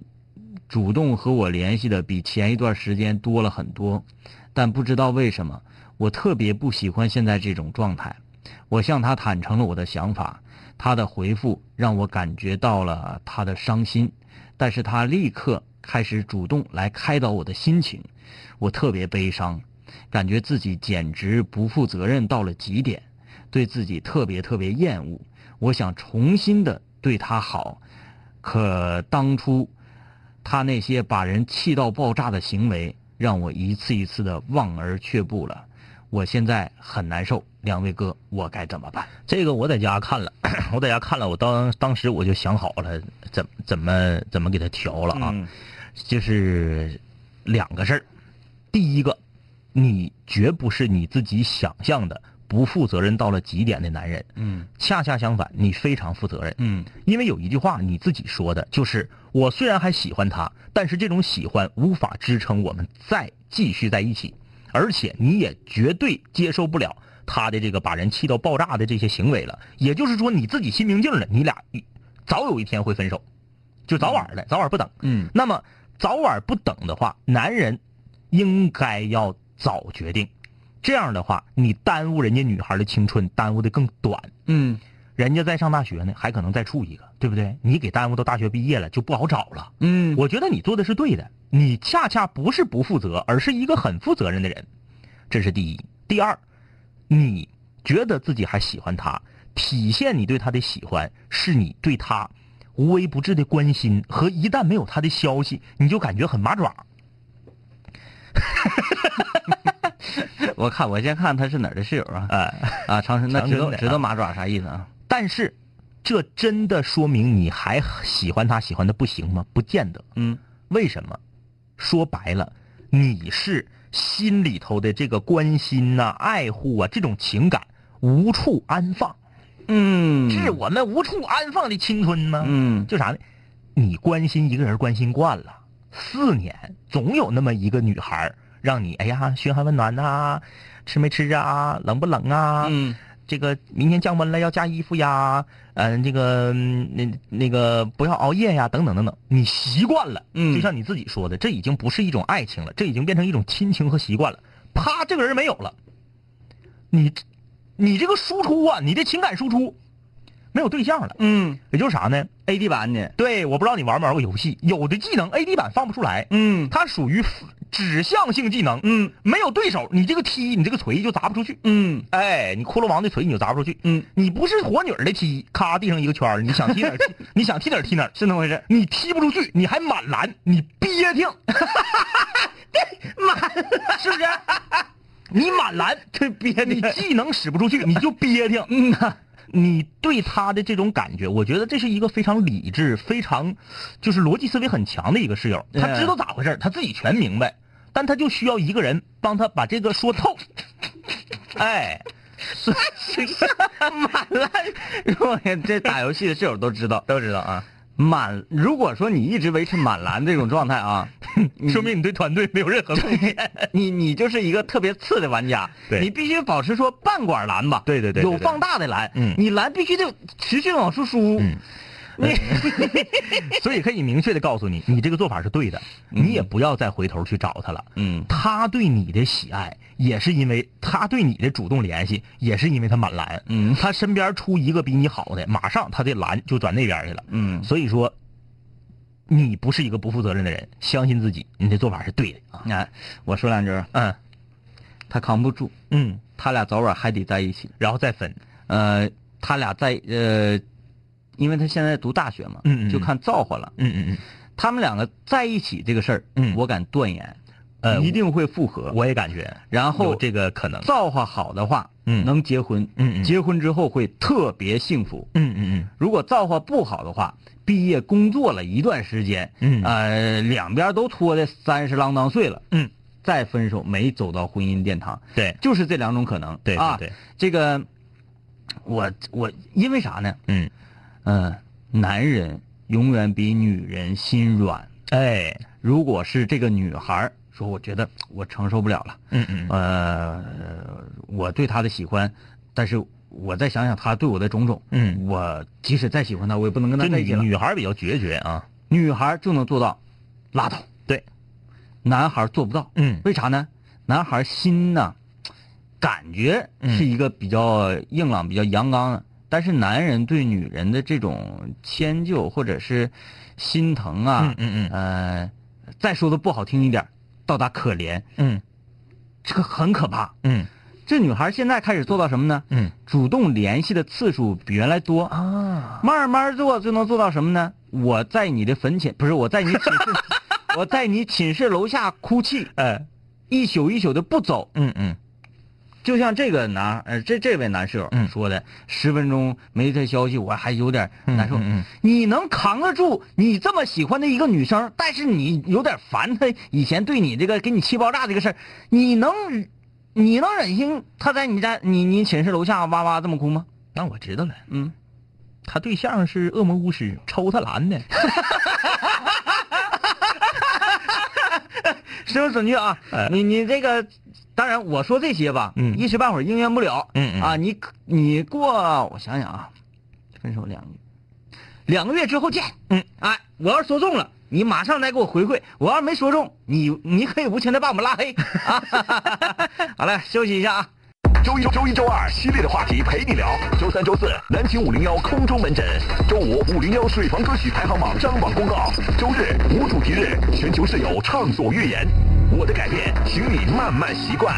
[0.68, 4.04] 主动和我联系的比前一段时间多了很多，
[4.52, 5.62] 但不知道为什么，
[5.96, 8.16] 我特别不喜欢现在这种状态。
[8.68, 10.42] 我向他坦诚了我的想法，
[10.76, 14.10] 他的回复让我感觉到了他的伤心，
[14.56, 18.02] 但是他立刻开始主动来开导我的心情，
[18.58, 19.60] 我特别悲伤，
[20.10, 23.02] 感觉自己简直不负责任到了极点，
[23.50, 25.20] 对自己特别特别厌恶。
[25.60, 27.80] 我想重新的对他好，
[28.40, 29.70] 可当初
[30.44, 35.64] 他那些把人气到爆炸的行为，让我一次一次的望而却步了。
[36.10, 39.04] 我现在很难受，两位哥，我该怎么办？
[39.26, 40.32] 这个我在家看了，
[40.72, 43.00] 我在家看了，我当当时我就想好了
[43.32, 45.48] 怎怎么怎么给他调了啊，嗯
[45.94, 47.00] 就是
[47.42, 48.04] 两个事儿。
[48.70, 49.18] 第一个，
[49.72, 54.66] 你绝不是你自己想象的不负责任到了极点的男人，嗯。
[54.78, 56.54] 恰恰相反，你非常负责任。
[56.58, 56.84] 嗯。
[57.04, 64.34] 因为有一句话你自己说的，就是我虽然还喜欢他，但是这种喜欢无法支撑我们再继续在一起，
[64.72, 69.58] 而且你也绝对接受不了他的这个把人气到爆炸的这些行为了。
[69.78, 71.62] 也就是说，你自己心明镜了，你俩
[72.26, 73.22] 早有一天会分手，
[73.86, 74.90] 就早晚的，早晚不等。
[75.02, 75.28] 嗯。
[75.32, 75.62] 那么
[75.98, 77.78] 早晚不等的话，男人
[78.30, 80.28] 应该要早决定，
[80.84, 84.22] 这样的话，你耽误人家女孩的青春，耽误的更短。
[84.46, 84.78] 嗯
[85.16, 87.56] 人家在上大学呢，还可能再处一个，对不对？
[87.62, 89.72] 你给耽误到大学毕业了，就不好找了。
[89.80, 94.66] 嗯我觉得你做的是对的，你恰恰不是不负责，而是一个很负责任的人，
[95.30, 95.80] 这是第一。
[96.06, 96.38] 第二，
[97.08, 97.48] 你
[97.82, 99.22] 觉得自己还喜欢他，
[99.54, 102.28] 体现你对他的喜欢，是你对他
[102.74, 106.84] 无微不至的关心和一旦没有他的消息，你就感觉很麻爪。
[110.56, 112.26] 我看我先看他是哪儿的室友啊？
[112.30, 112.54] 哎、
[112.86, 114.86] 啊，长春，那知道知道马爪啥意思啊？
[115.08, 115.54] 但是，
[116.02, 119.44] 这真的说明你还喜欢他，喜欢的不行吗？
[119.52, 120.04] 不见得。
[120.16, 120.38] 嗯
[120.68, 121.18] 为什么？
[121.76, 122.52] 说白了，
[122.90, 127.62] 你是心里头的这个关心呐、爱护啊，这种情感
[128.00, 129.14] 无处安放，
[129.68, 132.42] 嗯是我们无处安放的青春吗？
[132.46, 133.18] 嗯就啥呢？
[133.74, 135.52] 你关心一个人关心惯了，
[135.90, 136.54] 四年
[136.88, 138.34] 总有那么一个女孩儿
[138.64, 140.40] 让你哎呀嘘寒问暖呐、
[140.86, 142.66] 吃没吃啊，冷不冷啊？
[142.70, 142.94] 嗯
[143.26, 154.38] 这个明天降温了要加衣服呀，嗯、这个嗯那那个不要熬夜呀，等等等等，你习惯了，嗯就像你自己说的，这已经不是一种爱情了，这已经变成一种亲情和习惯了。
[154.74, 155.74] 啪，这个人没有了，
[156.88, 157.12] 你
[157.76, 159.76] 你这个输出啊，你的情感输出
[160.54, 167.22] 没有对象了，嗯也就是啥呢？，AD 版的，对，我不知道你玩没玩过游戏，有的技能 AD 版放不出来，嗯它属于
[167.72, 171.58] 指向性技能，嗯没有对手，你这个踢，你这个锤就砸不出去。
[171.64, 173.76] 嗯哎，你骷髅王的锤你就砸不出去。
[173.82, 178.62] 嗯，你不是火女儿的踢，咔地上一个圈儿你想踢哪儿踢， 你想踢哪儿踢哪儿，是那么回事。
[178.68, 181.26] 你踢不出去，你还满蓝，你憋挺，
[183.18, 183.36] 满
[183.98, 184.24] 是不是？
[185.30, 188.64] 你满蓝，这憋你技能使不出去，你就憋挺。
[188.68, 189.16] 嗯呐，
[189.54, 193.54] 你对他的这种感觉，我觉得这是一个非常理智、非常
[194.00, 195.64] 就是逻辑思维很强的一个室友。
[195.72, 197.56] 他嗯知道咋回事他自己全明白，
[197.92, 200.36] 但他就需要一个人帮他把这个说透。
[201.56, 202.00] 哎，
[203.80, 204.50] 满了，
[205.20, 207.04] 我这打游戏的室友都知道。
[207.06, 207.64] 都知道啊，
[207.96, 211.08] 满，如果说你一直维持满蓝这种状态啊，
[211.72, 213.36] 说明你对团队没有任何贡献。
[213.72, 216.00] 你你就是一个特别次的玩家，对。
[216.00, 219.34] 你必须保持说半管蓝吧，对对对有放大的蓝，嗯。
[219.38, 221.56] 你蓝必须得持续往出输，嗯
[223.62, 227.84] 所以可以明确的告诉你，你这个做法是对的，你也不要再回头去找他了。
[227.96, 233.42] 嗯他对你的喜爱，也是因为他对你的主动联系，也是因为他满蓝。
[233.46, 237.24] 嗯他身边出一个比你好的，马上他的蓝就转那边去了。
[237.28, 238.12] 嗯所以说，
[239.26, 242.62] 你不是一个不负责任的人，相信自己，你的做法是对的啊。
[242.68, 242.88] 哎，
[243.24, 244.14] 我说两句，嗯
[245.08, 247.70] 他扛不住，嗯，他俩早晚还得在一起。
[247.78, 248.34] 然后再分。
[248.66, 249.08] 呃，
[249.40, 250.58] 他俩在呃，
[251.36, 253.72] 因为他现在读大学嘛，嗯就看造化了。
[253.78, 254.18] 嗯嗯嗯，
[254.56, 257.36] 他们两个在一起这个事儿，嗯我敢断言，
[257.80, 258.92] 呃一定会复合。
[258.94, 260.80] 我也感觉然后这个可能。
[260.82, 265.28] 造化好的话，嗯能结婚，嗯嗯结婚之后会特别幸福。
[265.34, 272.90] 嗯嗯嗯如果造化不好的话，毕业工作了一段时间，嗯呃，两边都拖的三十郎当岁了，嗯，
[273.22, 276.58] 再分手没走到婚姻殿堂，对就是这两种可能。
[276.62, 277.82] 对啊，对对这个
[278.84, 280.34] 我我因为啥呢？
[280.46, 280.68] 嗯，
[281.24, 281.54] 嗯、
[281.90, 284.88] 男人永远比女人心软。
[285.10, 290.44] 哎，如果是这个女孩儿说，我觉得我承受不了了，嗯嗯呃，
[291.26, 292.32] 我对她的喜欢，
[292.72, 297.42] 但是我再想想她对我的种种，嗯，我即使再喜欢她，我也不能跟她在一起了。
[297.42, 298.66] 女孩比较决绝啊。
[298.88, 300.00] 女孩就能做到
[300.52, 301.24] 拉倒，对，
[302.02, 302.90] 男孩做不到。
[302.96, 303.68] 嗯为啥呢？
[304.06, 305.14] 男孩心呢，
[305.98, 313.08] 感觉是一个比较硬朗、比较阳刚的，但是男人对女人的这种迁就或者是
[313.56, 315.50] 心疼啊，嗯嗯呃，
[316.00, 317.06] 再说的不好听一点，
[317.46, 318.60] 到达可怜，嗯
[319.44, 320.34] 这个很可怕。
[320.42, 320.66] 嗯
[321.06, 322.64] 这女孩现在开始做到什么呢？
[322.70, 327.74] 嗯主动联系的次数比原来多，啊，慢慢做就能做到什么呢？
[327.90, 330.12] 我在你的坟前，不是我在你寝室，
[330.76, 333.06] 我在你寝室楼下哭泣，哎，
[333.48, 334.72] 一宿一宿的不走。
[334.74, 335.14] 嗯嗯
[336.04, 341.58] 就像这个男，呃，这这位男室友嗯说的，十分钟没他消息，我还有点难受。
[342.02, 348.56] 你能扛得住你这么喜欢的一个女生，但是你有点烦她以前对你这个给你气爆炸这个事儿，
[348.90, 349.32] 你能
[350.12, 353.64] 你能忍心她在你家你你寝室楼下哇哇这么哭吗？
[353.94, 354.92] 那我知道了，嗯，
[355.64, 358.00] 他对象是恶魔巫师，抽他蓝的。
[362.26, 362.98] 实用准确啊！
[363.12, 364.06] 哎你你这个，
[364.54, 367.08] 当然我说这些吧，嗯一时半会儿应验不了。
[367.14, 368.72] 嗯嗯啊，你你过
[369.12, 369.70] 我想想啊，
[370.40, 370.98] 分手两个月，
[371.86, 372.62] 两个月之后见。
[372.88, 378.32] 嗯，哎，我要是说中了，你马上来给我回馈；我要是没说中，你你可以无情的把我们拉黑
[378.64, 378.82] 啊！
[379.98, 380.88] 好了，休息一下啊。
[381.44, 383.46] 周一、周一、周二系列的话题陪你聊。
[383.78, 385.84] 周三、周四南秦五零幺空中门诊。
[386.26, 388.90] 周五五零幺水房歌曲排行榜张榜公告。
[389.18, 392.08] 周日无主题日，全球室友畅所欲言。
[392.50, 394.54] 我的改变，请你慢慢习惯。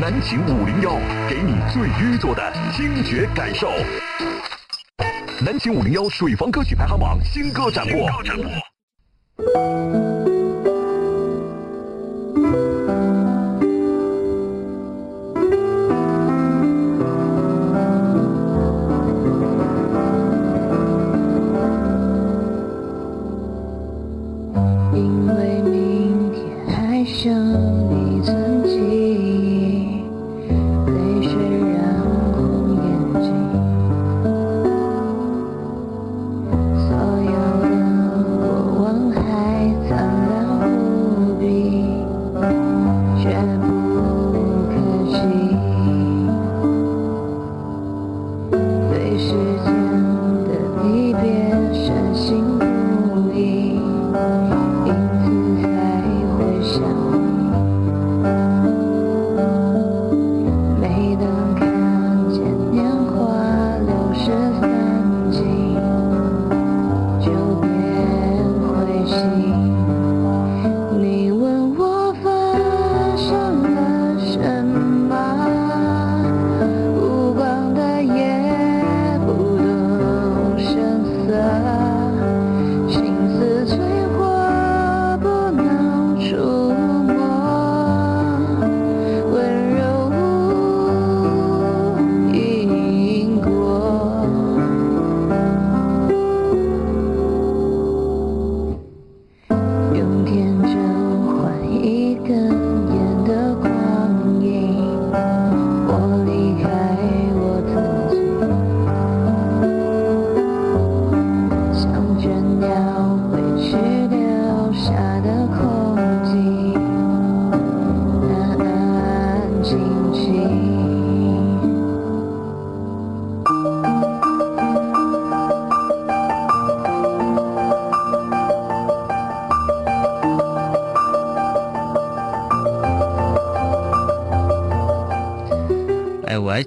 [0.00, 3.70] 南秦五零幺，给你最淤作的听觉感受。
[5.40, 8.10] 南秦五零幺水房歌曲排行榜新歌展播。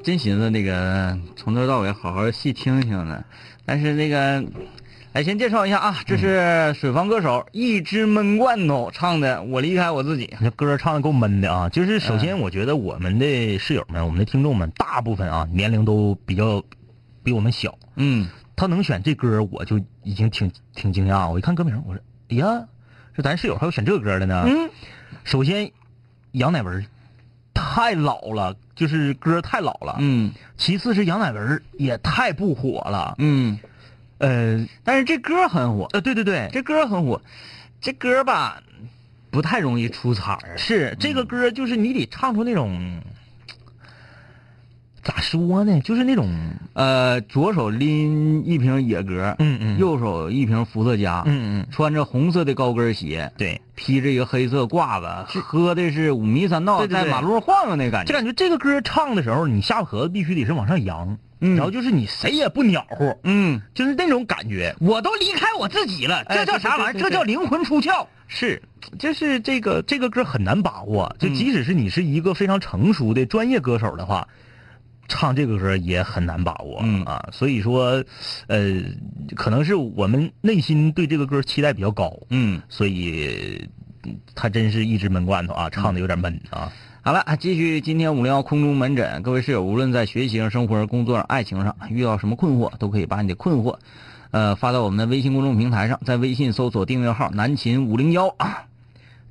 [0.03, 3.23] 真寻思那个从头到尾好好细听听呢，
[3.65, 4.43] 但是那个
[5.13, 10.25] 来，先介绍一下啊，这是水房歌手一只闷罐头唱的《我离开我自己》。
[10.43, 11.69] 这歌唱的够闷的啊！
[11.69, 16.63] 就是首先，我觉得我们的室友们、我们的听众们，大部分啊年龄都比较
[17.23, 17.77] 比我们小。
[17.95, 21.29] 嗯，他能选这歌，我就已经挺挺惊讶。
[21.29, 22.65] 我一看歌名，我说：“哎呀，
[23.13, 24.69] 这咱室友还有选这歌的呢。”嗯，
[25.25, 25.71] 首先，
[26.31, 26.85] 杨乃文
[27.73, 29.95] 太老了，就是歌太老了。
[29.99, 33.15] 嗯其次是杨乃文也太不火了。
[33.17, 33.57] 嗯，
[34.17, 37.21] 呃但是这歌很火，呃，对对对，这歌很火，
[37.79, 38.62] 这歌吧
[39.29, 40.57] 不太容易出彩儿。
[40.57, 43.01] 是这个歌，就是你得唱出那种，
[45.03, 45.79] 咋说呢？
[45.81, 46.29] 就是那种，
[46.73, 49.77] 呃，左手拎一瓶野格，嗯嗯。
[49.79, 58.11] 右手一瓶伏特加，嗯嗯，穿着红色的高跟鞋，对，披着一个黑色褂子，喝的是五迷三道，在马路上晃悠那感觉。
[58.11, 61.55] 就感觉这个歌唱的时候，你下巴颏子必须得是往上扬，嗯。
[61.55, 64.75] 然后就是你谁也不鸟乎，嗯，就是那种感觉。
[64.79, 67.01] 我都离开我自己了，哎这叫啥玩意儿？
[67.01, 68.05] 这叫灵魂出窍。
[68.27, 68.61] 是，
[68.97, 71.33] 就是这个这个歌很难把握，就嗯。
[71.33, 74.27] 即使是你是一个非常成熟的专业歌手的话，
[75.12, 77.28] 唱这个歌也很难把握、嗯啊。
[77.34, 78.02] 所以说，
[78.47, 78.82] 呃，
[79.36, 83.67] 可能是我们内心对这个歌期待比较高，嗯，所以
[84.04, 86.71] 嗯他真是一只闷罐头啊，唱的有点闷啊。
[87.04, 93.76] 好了，继续今天五零幺空中门诊，各位室友，无论在学习上、生活上、工作上、爱情上遇到什么困惑，都可以把你的困惑，
[94.32, 98.34] 呃，发到我们的微信公众平台上，在微信搜索订阅号“南秦五零幺”。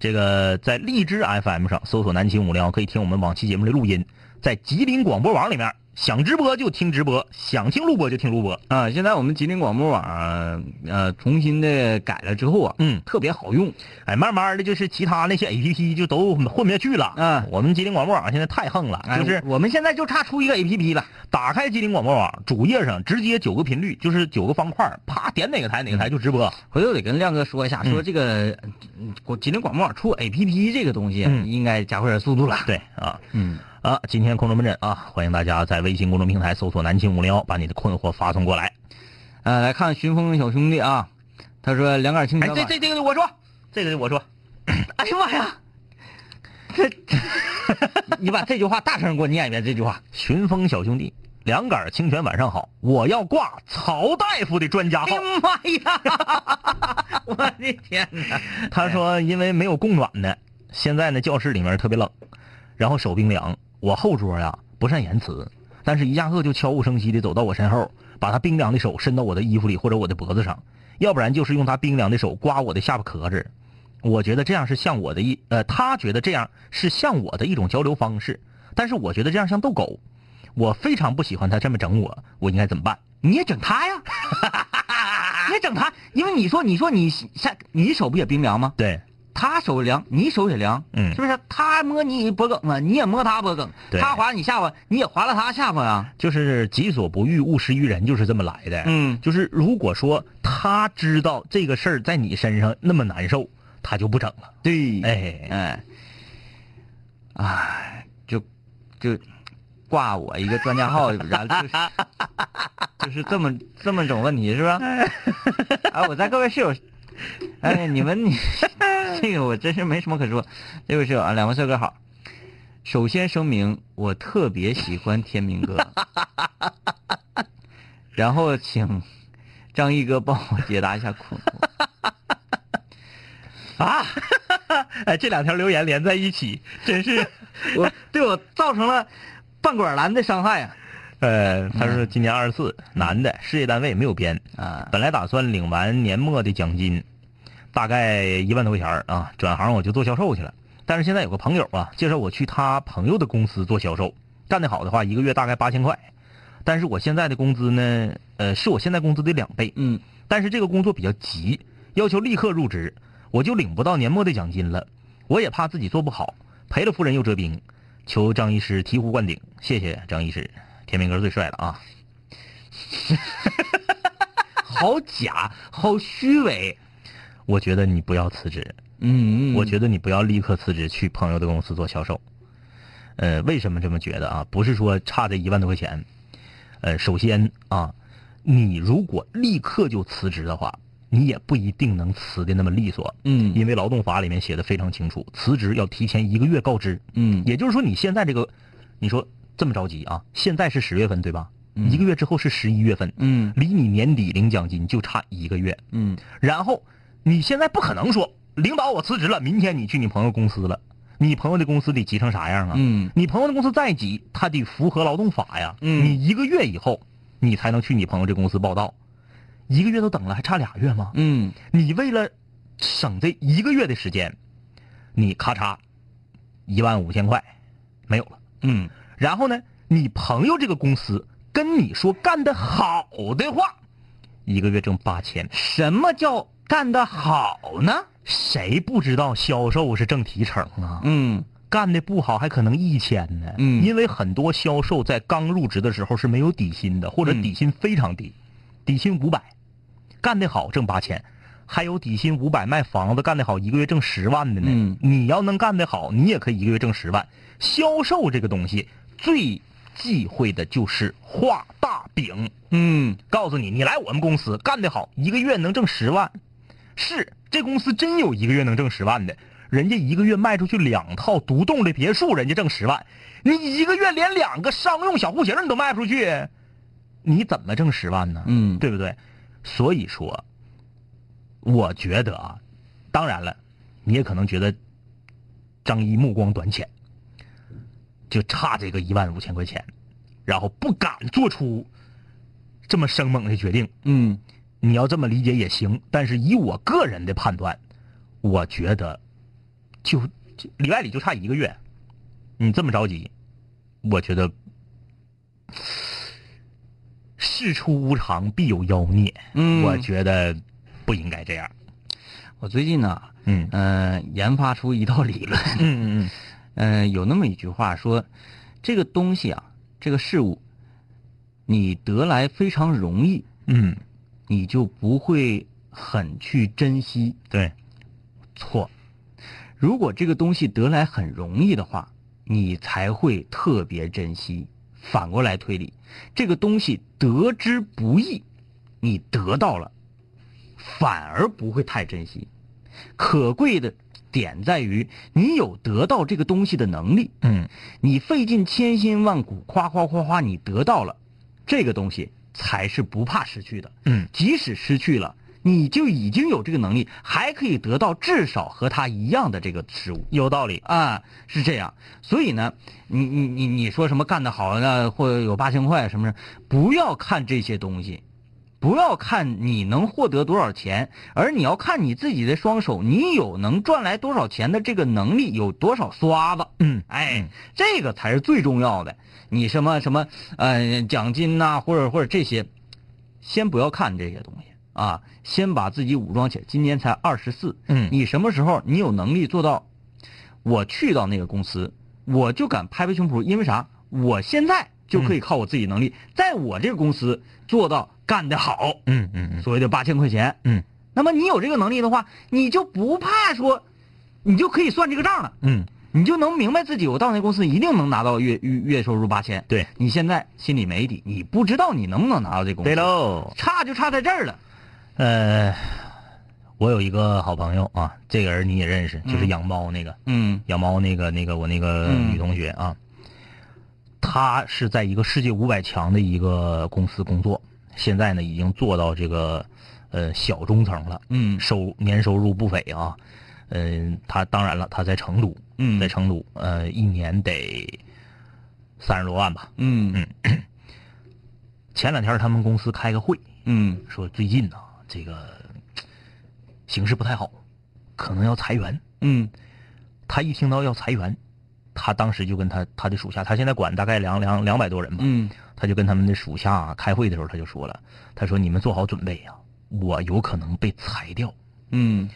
[0.01, 4.05] 这个在荔枝 FM 上搜索“南秦五零幺”，可以听我们往期节目的录音。
[4.43, 8.59] 在吉林广播网里面，想直播就听直播，想听录播就听录播。
[8.69, 13.73] 啊，现在我们吉林广播网呃重新的改了之后啊，嗯，特别好用。
[14.07, 17.13] 哎，慢慢的就是其他那些 A P P 就都混不下去了。
[17.17, 21.05] 嗯我们吉林广播网现在太横了，哎就是我们现在就差出一个 A P P 了。
[21.29, 26.51] 打开吉林广播网主页上，直接九个频率，就是九个方块，啪点哪个台哪个台就直播。
[26.71, 28.57] 回头得跟亮哥说一下，嗯说这个
[28.99, 32.57] 嗯国吉林广播网出 A P P 这个东西，嗯应该加快点速度了。
[32.67, 38.75] 对啊嗯，啊，今天空中门诊啊，欢迎大家在微信公众平台搜索“南青五零幺”，把你的困惑发送过来。
[39.43, 41.09] 呃，来看寻风小兄弟啊，
[41.63, 43.31] 他说两杆清哎，泉晚这这这个我说，
[43.73, 44.23] 这个我说，
[44.97, 45.57] 哎呀妈呀！
[46.75, 46.91] 这，
[48.21, 49.65] 你把这句话大声给我念一遍。
[49.65, 51.15] 这句话，寻风小兄弟，
[51.45, 57.23] 两杆清泉晚上好，我要挂曹大夫的专家号妈呀！
[57.25, 58.39] 我的天哪！
[58.71, 60.37] 他说因为没有供暖的，
[60.71, 62.11] 现在呢教室里面特别冷，
[62.77, 63.57] 然后手冰凉。
[63.81, 65.51] 我后桌呀不善言辞，
[65.83, 70.63] 但是一下课就悄无声息的走到我身后，把他冰凉的手伸到我的衣服里或者我的脖子上，
[70.99, 73.51] 要不然就是用他冰凉的手刮我的下巴壳子。
[74.03, 78.41] 我觉得这样是像我的一呃，他觉得这样是像我的一种交流方式，
[78.75, 80.01] 但是我觉得这样像逗狗。
[80.55, 82.99] 我非常不喜欢他这么整我，我应该怎么办？
[83.21, 84.03] 你也整他呀？
[85.49, 85.93] 你也整他？
[86.13, 88.73] 因为你说，你说你下，你手不也冰凉吗？
[88.77, 89.01] 对，
[89.35, 91.39] 他手凉，你手也凉，嗯是不是？
[91.49, 96.13] 他摸你脖梗子，你也摸他脖梗；对他划你下巴，你也划了他下巴呀。
[96.19, 98.83] 就是己所不欲，勿施于人，就是这么来的。
[98.87, 103.49] 嗯就是如果说他知道这个事儿在你身上那么难受，
[103.83, 104.51] 他就不整了。
[104.63, 105.85] 对，哎，哎，
[107.35, 108.41] 哎，就
[108.99, 109.17] 就
[109.89, 111.75] 挂我一个专家号，然后就是
[113.07, 114.79] 就是这么这么种问题是吧？
[115.93, 116.75] 哎， 我在各位室友，
[117.61, 118.37] 哎，你们你
[119.21, 120.45] 这个我真是没什么可说。
[120.89, 121.97] 这位室友啊，两位帅哥好。
[122.83, 125.77] 首先声明，我特别喜欢天明哥，
[128.13, 129.03] 然后请
[129.75, 131.69] 张毅哥帮我解答一下困惑。
[133.85, 134.05] 啊，
[135.07, 137.27] 哎，这两条留言连在一起，真是。
[137.77, 139.07] 我对我造成了
[139.61, 140.75] 半管蓝的伤害啊！
[141.21, 147.05] 呃，他说今年二十四，男的，事业单位没有编啊本来打算领完年末的奖金，
[147.73, 150.55] 大概一万多块钱儿啊，转行我就做销售去了。
[150.87, 154.15] 但是现在有个朋友啊，介绍我去他朋友的公司做销售，
[154.49, 155.97] 干得好的话，一个月大概八千块。
[156.65, 159.73] 但是我现在的工资呢，呃，是我现在工资的两倍。
[159.77, 161.61] 嗯，但是这个工作比较急，
[161.95, 162.95] 要求立刻入职，
[163.31, 164.87] 我就领不到年末的奖金了。
[165.27, 166.35] 我也怕自己做不好，
[166.71, 167.61] 赔了夫人又折兵，
[168.07, 170.51] 求张医师醍醐灌顶，谢谢张医师，
[170.91, 171.81] 天明哥最帅了啊！
[174.65, 176.77] 好假，好虚伪。
[177.47, 182.21] 我觉得你不要辞职，嗯，我觉得你不要立刻辞职去朋友的公司做销售。
[183.15, 184.45] 呃，为什么这么觉得啊？
[184.51, 186.05] 不是说差这一万多块钱，
[186.81, 187.95] 呃，首先啊，
[188.43, 190.77] 你如果立刻就辞职的话，
[191.09, 193.15] 你也不一定能辞的那么利索。
[193.23, 197.01] 嗯因为劳动法里面写的非常清楚，辞职要提前一个月告知。
[197.15, 198.49] 嗯也就是说，你现在这个，
[198.99, 199.29] 你说
[199.61, 200.25] 这么着急啊？
[200.33, 201.51] 现在是十月份对吧？
[201.75, 205.77] 一个月之后是十一月份，嗯离你年底领奖金就差一个月。
[205.93, 206.83] 嗯然后
[207.23, 210.81] 你现在不可能说，领导我辞职了，明天你去你朋友公司了，
[211.19, 212.75] 你朋友的公司得急成啥样啊？
[212.79, 215.77] 嗯你朋友的公司再急，他得符合劳动法呀。
[215.83, 217.03] 嗯你一个月以后，
[217.39, 218.95] 你才能去你朋友这公司报道，
[219.67, 221.11] 一个月都等了，还差俩月吗？
[221.13, 222.31] 嗯你为了
[222.79, 224.35] 省这一个月的时间，
[225.13, 225.77] 你咔嚓
[226.65, 227.45] 一万五千块
[228.07, 228.39] 没有了。
[228.63, 228.91] 嗯
[229.21, 233.07] 然后呢，你朋友这个公司跟你说干得好
[233.37, 233.77] 的话，
[234.47, 235.47] 一个月挣八千。
[235.53, 237.93] 什么叫干得好呢？
[238.25, 241.03] 谁不知道销售是挣提成啊？
[241.05, 243.53] 嗯干的不好还可能一千呢。
[243.59, 248.33] 嗯因为很多销售在刚入职的时候是没有底薪的，或者嗯底薪非常低，
[248.87, 249.43] 底薪五百，
[250.23, 251.23] 干得好挣八千。
[251.67, 254.69] 还有底薪五百卖房子干得好，一个月挣十万的呢。
[254.71, 257.29] 嗯你要能干得好，你也可以一个月挣十万。
[257.59, 258.89] 销售这个东西
[259.21, 259.61] 最
[259.97, 262.51] 忌讳的就是画大饼。
[262.71, 266.31] 嗯告诉你，你来我们公司干得好，一个月能挣十万。
[266.97, 269.37] 是，这公司真有一个月能挣十万的，
[269.71, 273.05] 人家一个月卖出去两套独栋的别墅，人家挣十万。
[273.43, 276.49] 你一个月连两个商用小户型你都卖不出去，
[277.23, 278.45] 你怎么挣十万呢？
[278.47, 279.17] 嗯对不对？
[279.65, 280.45] 所以说，
[281.61, 282.59] 我觉得啊，
[283.11, 283.57] 当然了，
[284.05, 284.75] 你也可能觉得
[285.85, 286.89] 张一目光短浅，
[288.31, 289.85] 就差这个一万五千块钱，
[290.45, 291.87] 然后不敢做出
[292.89, 293.89] 这么生猛的决定。
[294.05, 294.39] 嗯
[294.83, 297.79] 你要这么理解也行，但是以我个人的判断，
[298.41, 299.21] 我觉得
[300.03, 300.27] 就
[300.57, 301.77] 就里外里就差一个月，
[302.57, 303.31] 你这么着急，
[304.01, 304.51] 我觉得
[307.37, 310.57] 事出无常必有妖孽，嗯我觉得
[311.05, 311.71] 不应该这样。
[312.59, 316.31] 我最近呢，嗯呃，研发出一套理论，嗯嗯
[316.81, 318.25] 呃，有那么一句话说，
[318.83, 319.65] 这个东西啊，
[320.01, 320.63] 这个事物，
[321.67, 323.99] 你得来非常容易，嗯，
[324.47, 327.37] 你就不会很去珍惜。
[327.51, 327.73] 对，
[328.57, 328.91] 错，
[329.77, 332.11] 如果这个东西得来很容易的话，
[332.45, 334.67] 你才会特别珍惜。
[334.95, 335.93] 反过来推理，
[336.35, 338.43] 这个东西得之不易，
[339.01, 339.93] 你得到了，
[340.79, 342.49] 反而不会太珍惜。
[343.17, 343.93] 可贵的
[344.33, 347.31] 点在于，你有得到这个东西的能力。
[347.43, 347.69] 嗯
[348.01, 351.17] 你费尽千辛万苦，夸夸夸夸，你得到了
[351.67, 353.91] 这个东西，才是不怕失去的。
[354.05, 360.79] 嗯即使失去了，你就已经有这个能力，还可以得到至少和他一样的这个事物有道理。
[360.85, 361.95] 啊，是这样。
[362.23, 362.73] 所以呢，
[363.09, 368.23] 你你你你说什么干得好呢，或者有八千块什么的，不要看这些东西。
[368.81, 376.67] 不要看你能获得多少钱，而你要看你自己的双手，你有能赚来多少钱的这个能力，有多少刷子。
[376.79, 379.17] 嗯哎，这个才是最重要的。
[379.51, 380.27] 你什么什么
[380.57, 382.67] 呃奖金呐、或者或者这些，
[383.43, 386.65] 先不要看这些东西啊，先把自己武装起来。
[386.67, 389.87] 今年才二十四，嗯你什么时候你有能力做到？
[390.63, 391.93] 我去到那个公司，
[392.25, 393.89] 我就敢拍拍胸脯，因为啥？
[394.09, 400.57] 我现在就可以靠我自己能力，在我这个公司做到干得好，嗯嗯嗯所谓的八千块钱。
[400.65, 400.83] 嗯
[401.13, 403.83] 那么你有这个能力的话，你就不怕说，
[404.45, 405.53] 你就可以算这个账了。
[405.61, 409.65] 嗯，你就能明白自己，我到那公司一定能拿到月月月收入八千。
[409.67, 412.89] 对你现在心里没底，你不知道你能不能拿到这工资。
[412.89, 413.53] 对，喽。
[413.57, 414.59] 差就差在这儿了。
[415.17, 415.75] 呃，
[416.79, 420.15] 我有一个好朋友啊，这个人你也认识，就是养猫那个。
[420.27, 422.97] 嗯养猫那个那个我那个嗯女同学啊，
[424.21, 427.61] 她是在一个世界五百强的一个公司工作，
[427.97, 429.65] 现在呢已经做到这个
[430.11, 433.17] 呃小中层了，嗯收年收入不菲啊。
[433.73, 438.01] 嗯、他当然了，他在成都，嗯在成都，呃，一年得
[438.99, 439.71] 三十多万吧。
[439.77, 440.27] 嗯
[441.95, 445.65] 前两天他们公司开个会，嗯说最近呢这个
[446.89, 447.51] 形势不太好，
[448.17, 449.01] 可能要裁员。
[449.21, 449.49] 嗯
[450.27, 451.37] 他一听到要裁员，
[452.03, 458.01] 他当时就跟他他的属下，他现在管大概两两两百多人吧，嗯他就跟他们的属下开会的时候，他就说了，
[458.35, 459.53] 他说你们做好准备呀、
[459.91, 461.53] 我有可能被裁掉。
[461.91, 462.31] 嗯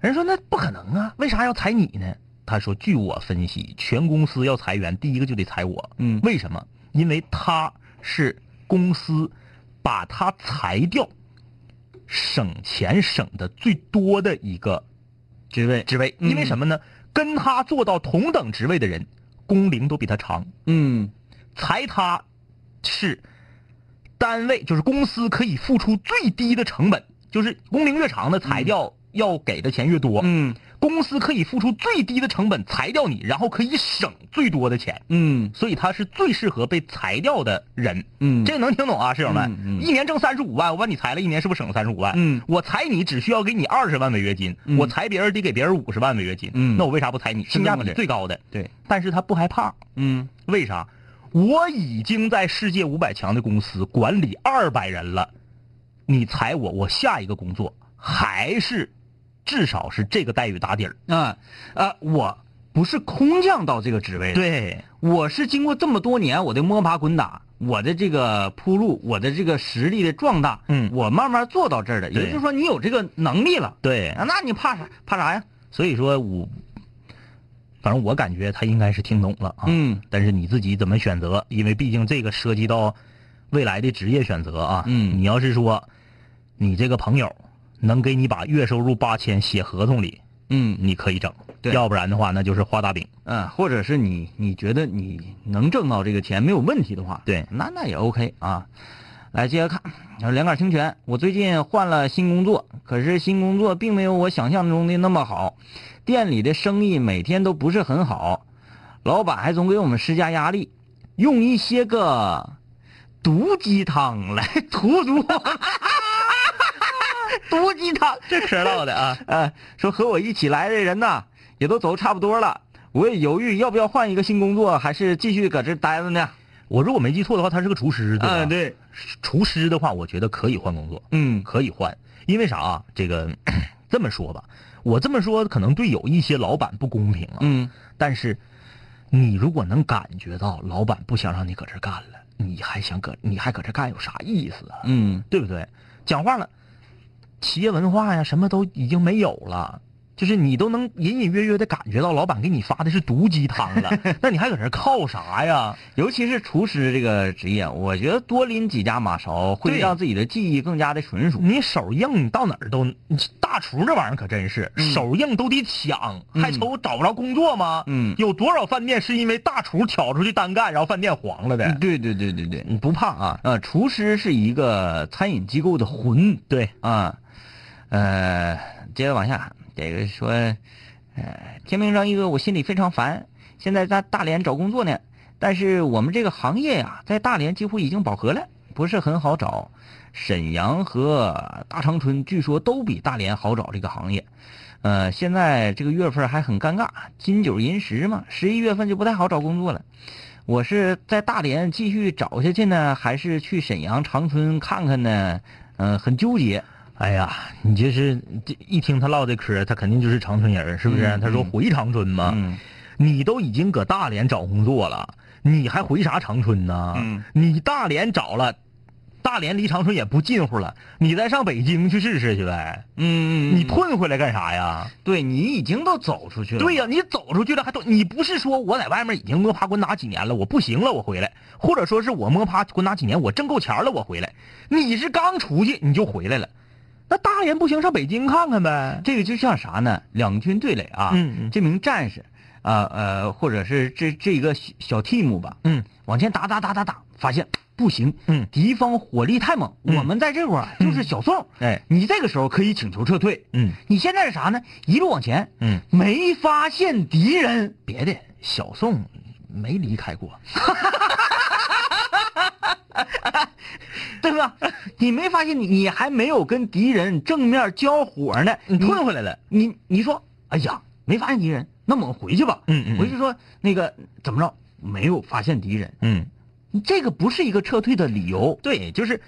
[0.00, 2.14] 人说那不可能啊，为啥要裁你呢？
[2.46, 5.90] 他说据我分析，全公司要裁员，第一个就得裁我。
[5.98, 6.66] 嗯为什么？
[6.92, 8.34] 因为他是
[8.66, 9.30] 公司
[9.82, 11.06] 把他裁掉，
[12.06, 14.82] 省钱省的最多的一个
[15.50, 16.16] 职位职位。
[16.20, 16.80] 嗯因为什么呢？
[17.12, 19.06] 跟他做到同等职位的人，
[19.46, 21.10] 工龄都比他长，嗯。
[21.56, 22.24] 裁他
[22.82, 23.20] 是
[24.16, 38.04] 单位就是公司可以付出最低的成本，就是工龄越长的裁掉要给的钱越多，嗯公司可以付出最低的成本裁掉你，然后可以省最多的钱，嗯所以他是最适合被裁掉的人。
[38.18, 39.52] 嗯，这个能听懂啊，室友们？
[39.52, 42.14] 嗯嗯一年挣三十五万，我把你裁了一年，是不是省了三十五万？
[42.16, 46.50] 嗯我裁你只需要给你二十万违约金，嗯我裁别人得给别人五十万违约金。
[46.54, 47.44] 嗯那我为啥不裁你？
[47.44, 48.40] 性价比最高的。
[48.50, 50.88] 对，但是他不害怕，嗯为啥？
[51.32, 55.30] 我已经在世界五百强的公司管理二百人了，
[56.06, 58.90] 你裁我，我下一个工作还是
[59.50, 60.96] 至少是这个待遇打底儿。
[61.08, 61.36] 啊
[61.74, 62.38] 啊，我
[62.72, 72.12] 不是空降到这个职位的，对，我是经过这么多年我的摸爬滚打，我的这个铺路，我的这个实力的壮大，嗯我慢慢做到这儿的。
[72.12, 74.88] 也就是说，你有这个能力了，对啊，那你怕啥？
[75.04, 75.42] 怕啥呀？
[75.72, 76.48] 所以说我，
[77.82, 79.64] 反正我感觉他应该是听懂了啊。
[79.66, 81.44] 嗯但是你自己怎么选择？
[81.48, 82.94] 因为毕竟这个涉及到
[83.50, 84.84] 未来的职业选择啊。
[84.86, 85.88] 嗯你要是说
[86.56, 87.34] 你这个朋友
[87.80, 90.20] 能给你把月收入八千写合同里，
[90.50, 91.32] 嗯你可以整。
[91.62, 93.06] 对要不然的话，那就是画大饼。
[93.24, 98.66] 嗯，或者是你你觉得你能挣到这个钱没有问题的话，对那那也 OK 啊。
[99.32, 99.80] 来接着看，
[100.34, 105.56] 两杆清泉，我最近换了新工作，可是新工作并没有我想象中的那么好，
[106.04, 108.44] 店里的生意每天都不是很好，
[109.04, 110.72] 老板还总给我们施加压力，
[111.14, 112.54] 用一些个
[113.22, 115.42] 毒鸡汤来 荼毒我。
[117.50, 119.18] 毒鸡汤，这嗑唠的啊。
[119.26, 121.24] 呃，说和我一起来的人呢，
[121.58, 126.30] 也都走差不多了，我也犹豫要不要换一个新工作，还是继续搁这待着呢？
[126.68, 128.34] 我如果没记错的话，他是个厨师，对吧？
[128.36, 128.76] 啊，对，
[129.22, 132.84] 厨师的话，我觉得可以换工作，嗯可以换，因为啥啊？
[132.94, 133.28] 这个
[133.90, 134.44] 这么说吧，
[134.84, 137.38] 我这么说可能对有一些老板不公平啊。
[137.40, 138.38] 嗯但是，
[139.10, 144.78] 你如果能感觉到老板不想让你搁这干了，你还想搁你还搁这干有啥意思啊？
[144.84, 145.66] 嗯对不对？
[146.06, 146.48] 讲话了，
[147.40, 149.80] 企业文化呀，什么都已经没有了。
[150.16, 155.74] 就是你都能隐隐约约的感觉到老板给你发的是毒鸡汤了， 那你还搁这靠啥呀？
[155.94, 161.38] 尤其是厨师这个职业，我觉得多拎几家马勺会让自己的技艺更加的纯熟。
[161.40, 167.84] 你手硬，你到哪儿都你大厨这玩意儿可真是、手硬都得抢，还愁找不着工作吗？
[167.86, 171.74] 嗯有多少饭店是因为大厨挑出去单干，然后饭店黄了的？
[171.76, 173.40] 对对对对对，你不怕啊？
[173.42, 177.16] 呃，厨师是一个餐饮机构的魂对，啊。
[177.90, 178.58] 呃，
[178.94, 183.26] 接着往下，这个说，呃，天明张一哥，我心里非常烦，
[183.58, 184.98] 现在在大连找工作呢，
[185.38, 189.70] 但是我们这个行业呀、在大连几乎已经饱和了，不是很好找。
[190.12, 194.24] 沈阳和大长春据说都比大连好找这个行业。
[194.82, 196.88] 呃，现在这个月份还很尴尬，
[197.18, 199.82] 金九银十嘛，十一月份就不太好找工作了。
[200.46, 205.40] 我是在大连继续找下去呢，还是去沈阳、长春看看呢？
[205.76, 206.62] 嗯、很纠结。
[207.00, 211.06] 哎呀，你这是这一听他唠这嗑，他肯定就是长春人，是不是？
[211.06, 212.58] 嗯他说嗯回长春嘛，嗯
[212.98, 216.94] 你都已经搁大连找工作了，你还回啥长春呢？
[216.98, 218.54] 嗯你大连找了，
[219.22, 222.84] 大连离长春也不近乎了，你再上北京去试试去呗。
[222.98, 224.86] 嗯你退回来干啥呀？
[225.02, 226.60] 对你已经都走出去了。
[226.60, 234.34] 对呀、你走出去了还都，你不是说我在外面已经摸爬滚打几年了，我不行了我回来，或者说是我摸爬滚打几年我挣够钱了我回来，
[234.68, 236.46] 你是刚出去你就回来了，
[237.10, 239.00] 那大连不行，上北京看看呗。
[239.04, 240.00] 这个就像啥呢？
[240.12, 241.50] 两军对垒啊，嗯嗯。
[241.50, 242.24] 这名战士，
[242.62, 248.46] 啊呃或者是这这一个小小 team 吧，嗯，往前打打打打打，发现不行，嗯。
[248.52, 249.96] 敌方火力太猛，嗯。
[249.96, 253.72] 我们在这块儿啊就是小宋，哎，你这个时候可以请求撤退，嗯。
[253.88, 254.62] 你现在是啥呢？
[254.86, 259.04] 一路往前，嗯，没发现敌人，别的小宋
[259.52, 260.30] 没离开过，
[264.22, 264.56] 对吧？
[264.98, 269.38] 你没发现你你还没有跟敌人正面交火呢，你退回来了。
[269.48, 272.60] 你你说，哎呀，没发现敌人，那我们回去吧。
[272.66, 276.26] 嗯嗯嗯回去说那个怎么着，没有发现敌人，嗯，
[276.84, 278.58] 这个不是一个撤退的理由。
[278.62, 279.20] 对，就是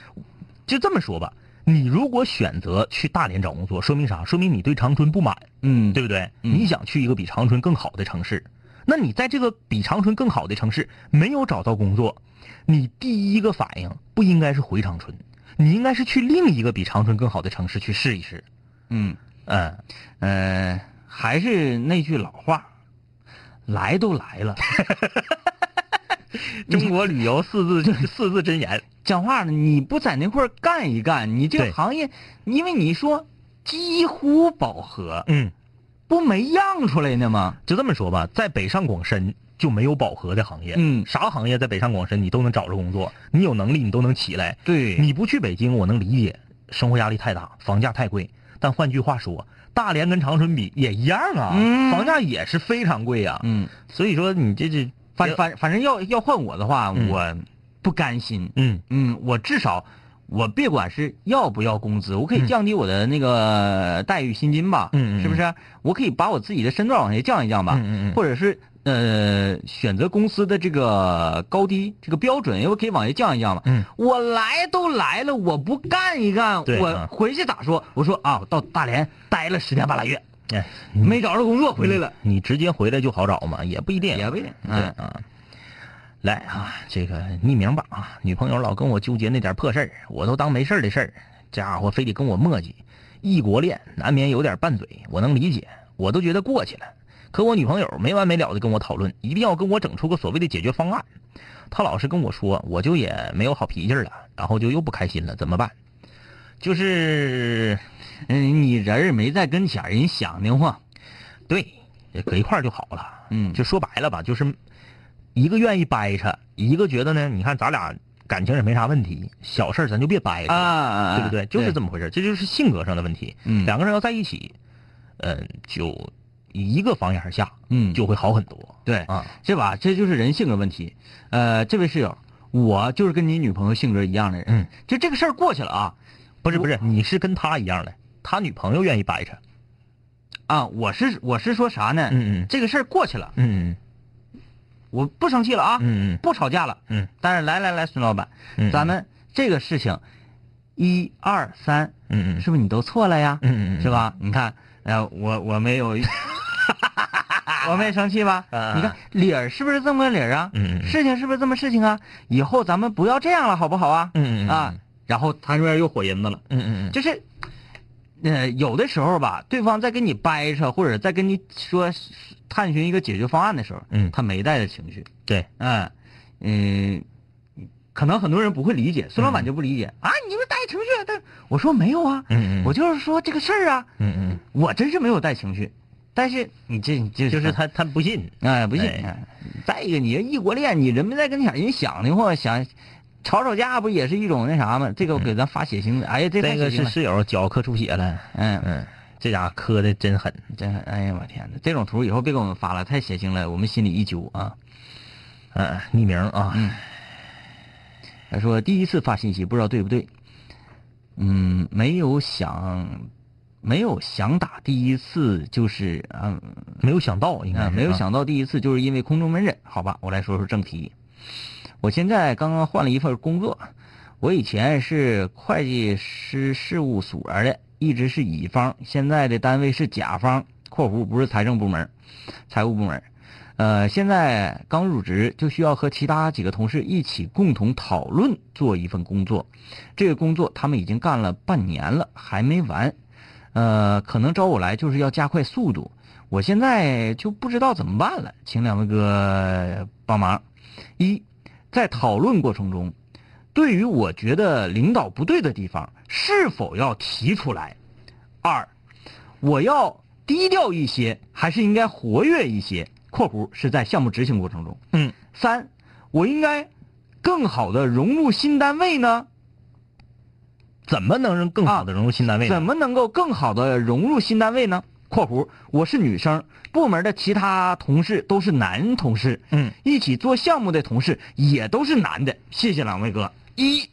[0.67, 1.33] 就这么说吧。
[1.65, 4.25] 你如果选择去大连找工作，说明啥？
[4.25, 6.29] 说明你对长春不满，嗯对不对？
[6.43, 8.45] 嗯你想去一个比长春更好的城市，
[8.87, 12.23] 那你在这个比长春更好的城市没有找到工作，
[12.67, 15.17] 你第一个反应不应该是回长春，
[15.57, 18.45] 你应该是去另一个比长春更好的城市去试一试。
[18.89, 19.17] 嗯。
[19.45, 19.77] 嗯，
[20.21, 22.69] 呃，还是那句老话，
[23.67, 24.55] 来都来了，
[26.71, 28.81] 中国旅游四字四字真言。
[29.03, 32.09] 讲话呢，你不在那块干一干，你这个行业，
[32.45, 33.27] 因为你说
[33.65, 35.51] 几乎饱和，嗯，
[36.13, 37.57] 不没让出来呢吗？
[37.65, 40.75] 就这么说吧，在北上广深就没有饱和的行业。
[40.77, 44.59] 嗯啥行业在北上广深你都能找着工作，你有能力你都能起来。
[44.63, 46.39] 对你不去北京，我能理解，
[46.69, 48.29] 生活压力太大，房价太贵。
[48.61, 53.41] 但换句话说，大连跟长春比也一样啊，嗯房价也是非常贵啊。
[53.43, 57.37] 嗯，所以说你这这反反反正要要换我的话，嗯我
[57.81, 58.53] 不甘心。
[58.57, 59.87] 嗯嗯，我至少
[60.33, 65.55] 我别管是要不要工资，我可以嗯降低我的那个待遇薪金吧，是不是？
[65.83, 67.81] 我可以把我自己的身段往下降一降吧，
[68.15, 73.63] 或者是呃选择公司的这个高低这个标准，我可以往下降一降吧。
[73.67, 77.85] 嗯，我来都来了，我不干一干，我回去咋说？
[77.95, 80.23] 我说啊，我到大连待了十天半拉月，
[80.53, 80.65] 哎，
[80.95, 85.21] 没找着工作回来了，你直接回来就好找嘛，也不一定，也不一定对嗯啊。
[86.23, 91.13] 来啊，这个匿名吧啊，女朋友老跟我纠结那点破事儿，我都当没事儿的事儿，
[91.51, 92.73] 家伙非得跟我磨叽。
[93.21, 95.67] 异国恋难免有点拌嘴，我能理解，
[95.97, 96.87] 我都觉得过去了。
[97.33, 101.05] 可我女朋友没完没了的跟我讨论，一定要跟我整出个所谓的解决方案。
[101.71, 105.73] 她老是跟我说，我就也没有好脾气了，然后就又不开心了，怎么办？
[106.61, 107.77] 就是
[108.29, 110.79] 嗯，你人儿没在跟前儿，人想的话，
[111.49, 111.67] 对，
[112.25, 113.09] 搁一块儿就好了。
[113.31, 114.55] 嗯就说白了吧，就是
[115.35, 117.95] 一个愿意掰扯，一个觉得呢，你看咱俩
[118.27, 121.47] 感情也没啥问题，小事儿咱就别掰扯，啊，对不对？
[121.47, 123.37] 就是这么回事，这就是性格上的问题。
[123.45, 124.55] 嗯两个人要在一起，
[125.19, 126.13] 嗯，就
[126.53, 128.77] 一个房檐下，嗯就会好很多。
[128.85, 130.95] 对啊，这吧，这就是人性格问题。
[131.31, 132.17] 呃，这位室友，
[132.51, 134.47] 我就是跟你女朋友性格一样的人。
[134.49, 135.95] 嗯，就这个事儿过去了啊
[136.43, 139.33] 不是不是，你是跟他一样的，他女朋友愿意掰扯。
[140.47, 142.09] 啊，我是我是说啥呢？
[142.13, 143.77] 嗯嗯这个事儿过去了，嗯嗯
[144.93, 146.79] 我不生气了啊，嗯嗯不吵架了。
[146.89, 149.99] 嗯但是来来来，孙老板，嗯咱们这个事情，
[150.77, 153.39] 一二三，嗯嗯是不是你都错了呀？
[153.43, 154.15] 嗯嗯嗯是吧？
[154.21, 155.97] 你看，呃，我我没有，
[157.71, 158.45] 我没生气吧？
[158.51, 160.51] 啊你看理儿是不是这么个理儿啊？
[160.55, 161.99] 嗯事情是不是这么事情啊？
[162.29, 164.11] 以后咱们不要这样了，好不好啊？
[164.15, 164.75] 嗯嗯嗯啊，
[165.07, 167.23] 然后他这边又火银子了，嗯嗯嗯，就是，
[168.25, 171.91] 呃，有的时候吧，对方在跟你掰扯，或者在跟你说
[172.53, 174.11] 探寻一个解决方案的时候，嗯。
[174.13, 175.91] 他没带着情绪，对，嗯
[176.41, 177.03] 嗯，
[177.93, 182.65] 可能很多人不会理解，孙老板就不理解、啊，你们带情绪，但我说没有啊，嗯嗯。
[182.65, 185.73] 我就是说这个事儿啊，嗯嗯，我真是没有带情绪，
[186.13, 188.31] 但是你这你这就是他他不信。
[188.41, 188.93] 哎不信，
[189.65, 192.67] 再一个你异国恋，你人没在跟前，人想的话想。
[193.25, 194.93] 吵吵架不也是一种那啥吗？
[194.97, 198.61] 这个我给咱发血腥的，哎呀，这个是室友脚磕出血了，嗯。
[198.65, 198.87] 嗯，
[199.23, 200.35] 这家伙磕的真狠。
[200.57, 201.61] 真狠哎呀，我天哪！
[201.63, 204.57] 这种图以后别给我们发了，太血腥了，我们心里一揪啊。
[205.53, 206.53] 呃，匿名啊，
[208.31, 210.09] 他说第一次发信息不知道对不对，
[211.15, 213.01] 嗯，没有想，
[213.61, 216.41] 没有想打第一次就是嗯
[216.81, 219.57] 没有想到，应该啊，是啊，没有想到第一次就是因为空中门诊。
[219.63, 220.91] 好吧，我来说说正题。
[221.81, 223.57] 我现在刚刚换了一份工作，
[224.19, 231.91] 我以前是会计师事务所的，一直是乙方，现在的单位是甲方（括弧不是财政部门，
[232.49, 233.03] 财务部门）。
[233.59, 239.47] 呃，现在刚入职，就需要和其他几个同事一起共同讨论做一份工作。
[239.97, 242.95] 这个工作他们已经干了半年了，还没完。
[243.53, 245.91] 呃，可能找我来就是要加快速度。
[246.29, 250.41] 我现在就不知道怎么办了，请两位哥帮忙。
[250.99, 251.25] 一，
[251.73, 252.93] 在讨论过程中，
[253.53, 257.75] 对于我觉得领导不对的地方，是否要提出来？
[258.43, 258.69] 二，
[259.41, 265.71] 我要低调一些，还是应该活跃一些？（括弧是在项目执行过程中。）嗯，三，
[266.11, 266.69] 我应该
[267.23, 269.27] 更好的融入新单位呢？
[270.87, 272.55] 怎么能让更好的融入新单位呢？
[272.55, 282.37] 怎么能够更好的融入新单位呢？（括弧我是女生，部门的其他同事都是男同事，嗯，一起做项目的同事也都是男的。
[282.51, 283.33] 谢谢两位哥。
[283.63, 283.89] 一，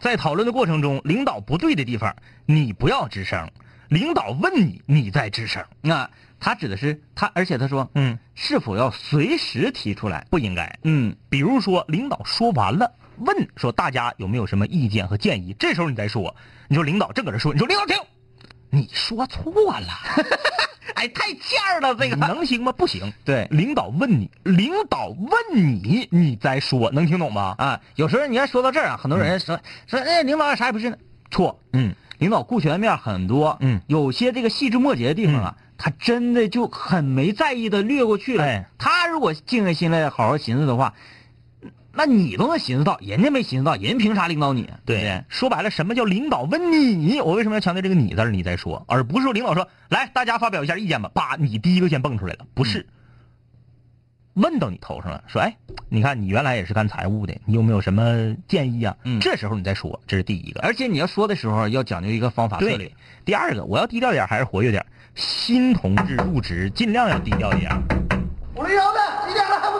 [0.00, 2.14] 在讨论的过程中，领导不对的地方，
[2.46, 3.48] 你不要吱声；
[3.88, 5.64] 领导问你，你再吱声。
[5.80, 6.08] 那
[6.40, 10.26] 他指的是他，而且他说嗯，是否要随时提出来？
[10.30, 10.78] 不应该。
[10.84, 16.36] 嗯，比如说，领导说完了，问说大家有没有什么意见和建议，这时候你再说，
[16.68, 17.96] 你说领导正搁这说，你说领导停，
[18.70, 19.86] 你说错了，
[20.94, 22.72] 哎，太欠儿了，这个能行吗？
[22.72, 23.12] 不行。
[23.24, 27.54] 对领导问你，领导问你，你再说，能听懂吗？
[27.58, 30.96] 啊，有时候你要说到这儿啊，很多人说、说哎，领导啥也不是呢，
[31.30, 38.44] 错，嗯，领导顾全面很多，嗯有些这个细枝末节的地方啊，他真的就很没在意的略过去了。
[38.44, 40.94] 哎他如果静下心来好好寻思的话，
[41.98, 44.66] 那你都能寻思到，人家没寻思到，人凭啥领导你？
[44.66, 45.24] 啊对不对？
[45.28, 47.20] 说白了，什么叫领导问你？
[47.20, 48.30] 我为什么要强调这个“你”字？
[48.30, 52.86] 你再说，而不是说领导说来，大家发表一下意见吧，叭，你第一个先蹦出来了，不是。
[54.34, 55.56] 问到你头上了，说哎，
[55.88, 58.96] 你看你原来也是干财务的，你有没有什么建议啊？
[59.02, 60.60] 嗯这时候你再说，这是第一个。
[60.60, 62.92] 而且你要说的时候要讲究一个方法策略。，
[63.24, 64.86] 第二个我要低调点还是活跃点？
[65.16, 67.72] 新同志入职尽量要低调一点。
[68.54, 69.77] 五零幺的，几点了？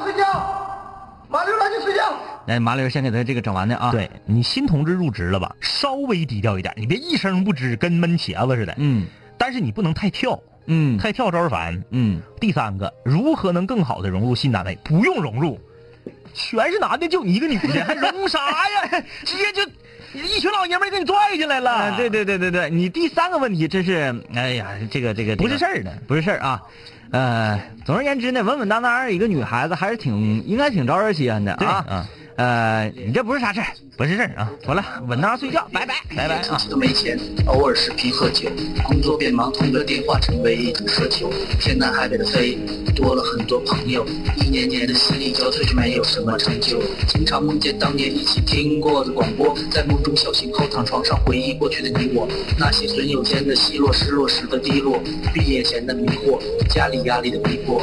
[1.29, 2.12] 马六赶紧睡觉。
[2.47, 8.74] 来，麻溜先给他这个整完的啊。，对你新同志入职了吧，稍微低调一点，你别一声不吱，跟闷茄子似的。
[8.79, 9.07] 嗯
[9.37, 11.85] 但是你不能太跳，嗯太跳招人烦。
[11.91, 14.76] 嗯，第三个，如何能更好的融入新单位？
[14.83, 15.61] 不用融入，
[16.35, 18.39] 全是男的，就你一个女的， 还融啥
[18.70, 19.05] 呀？
[19.24, 19.62] 直接就
[20.18, 21.70] 一群老爷们儿给你拽进来了。
[21.70, 25.93] 啊，对，对对对对，你第三个问题真是，哎呀，这个这个不是事儿，儿呢。
[26.09, 26.61] 不是事儿啊。
[27.11, 31.55] 呃，总而言之呢，稳稳当当一个女孩子还是挺应该挺招人稀罕的。
[31.55, 32.07] 啊，
[32.39, 33.66] 呃，你这不是啥事儿，
[33.97, 34.49] 不是事儿啊。
[34.62, 36.57] 妥了，稳当睡觉，拜拜拜拜啊。
[36.70, 38.49] 都没钱，偶尔视频喝酒，
[38.84, 41.28] 工作变忙，通个电话成为一种奢求。
[41.59, 42.57] 天南海北的飞，
[42.95, 46.80] 多了很多朋友，一年年的心力交瘁，却没有什么成就。
[47.09, 55.03] 经常梦见当年一起听过的广播，在梦中小醒后躺床上回忆过去的你我，那些损友间的奚落，失落时的低落，
[55.34, 57.82] 毕业前的迷惑，家里压力的逼迫。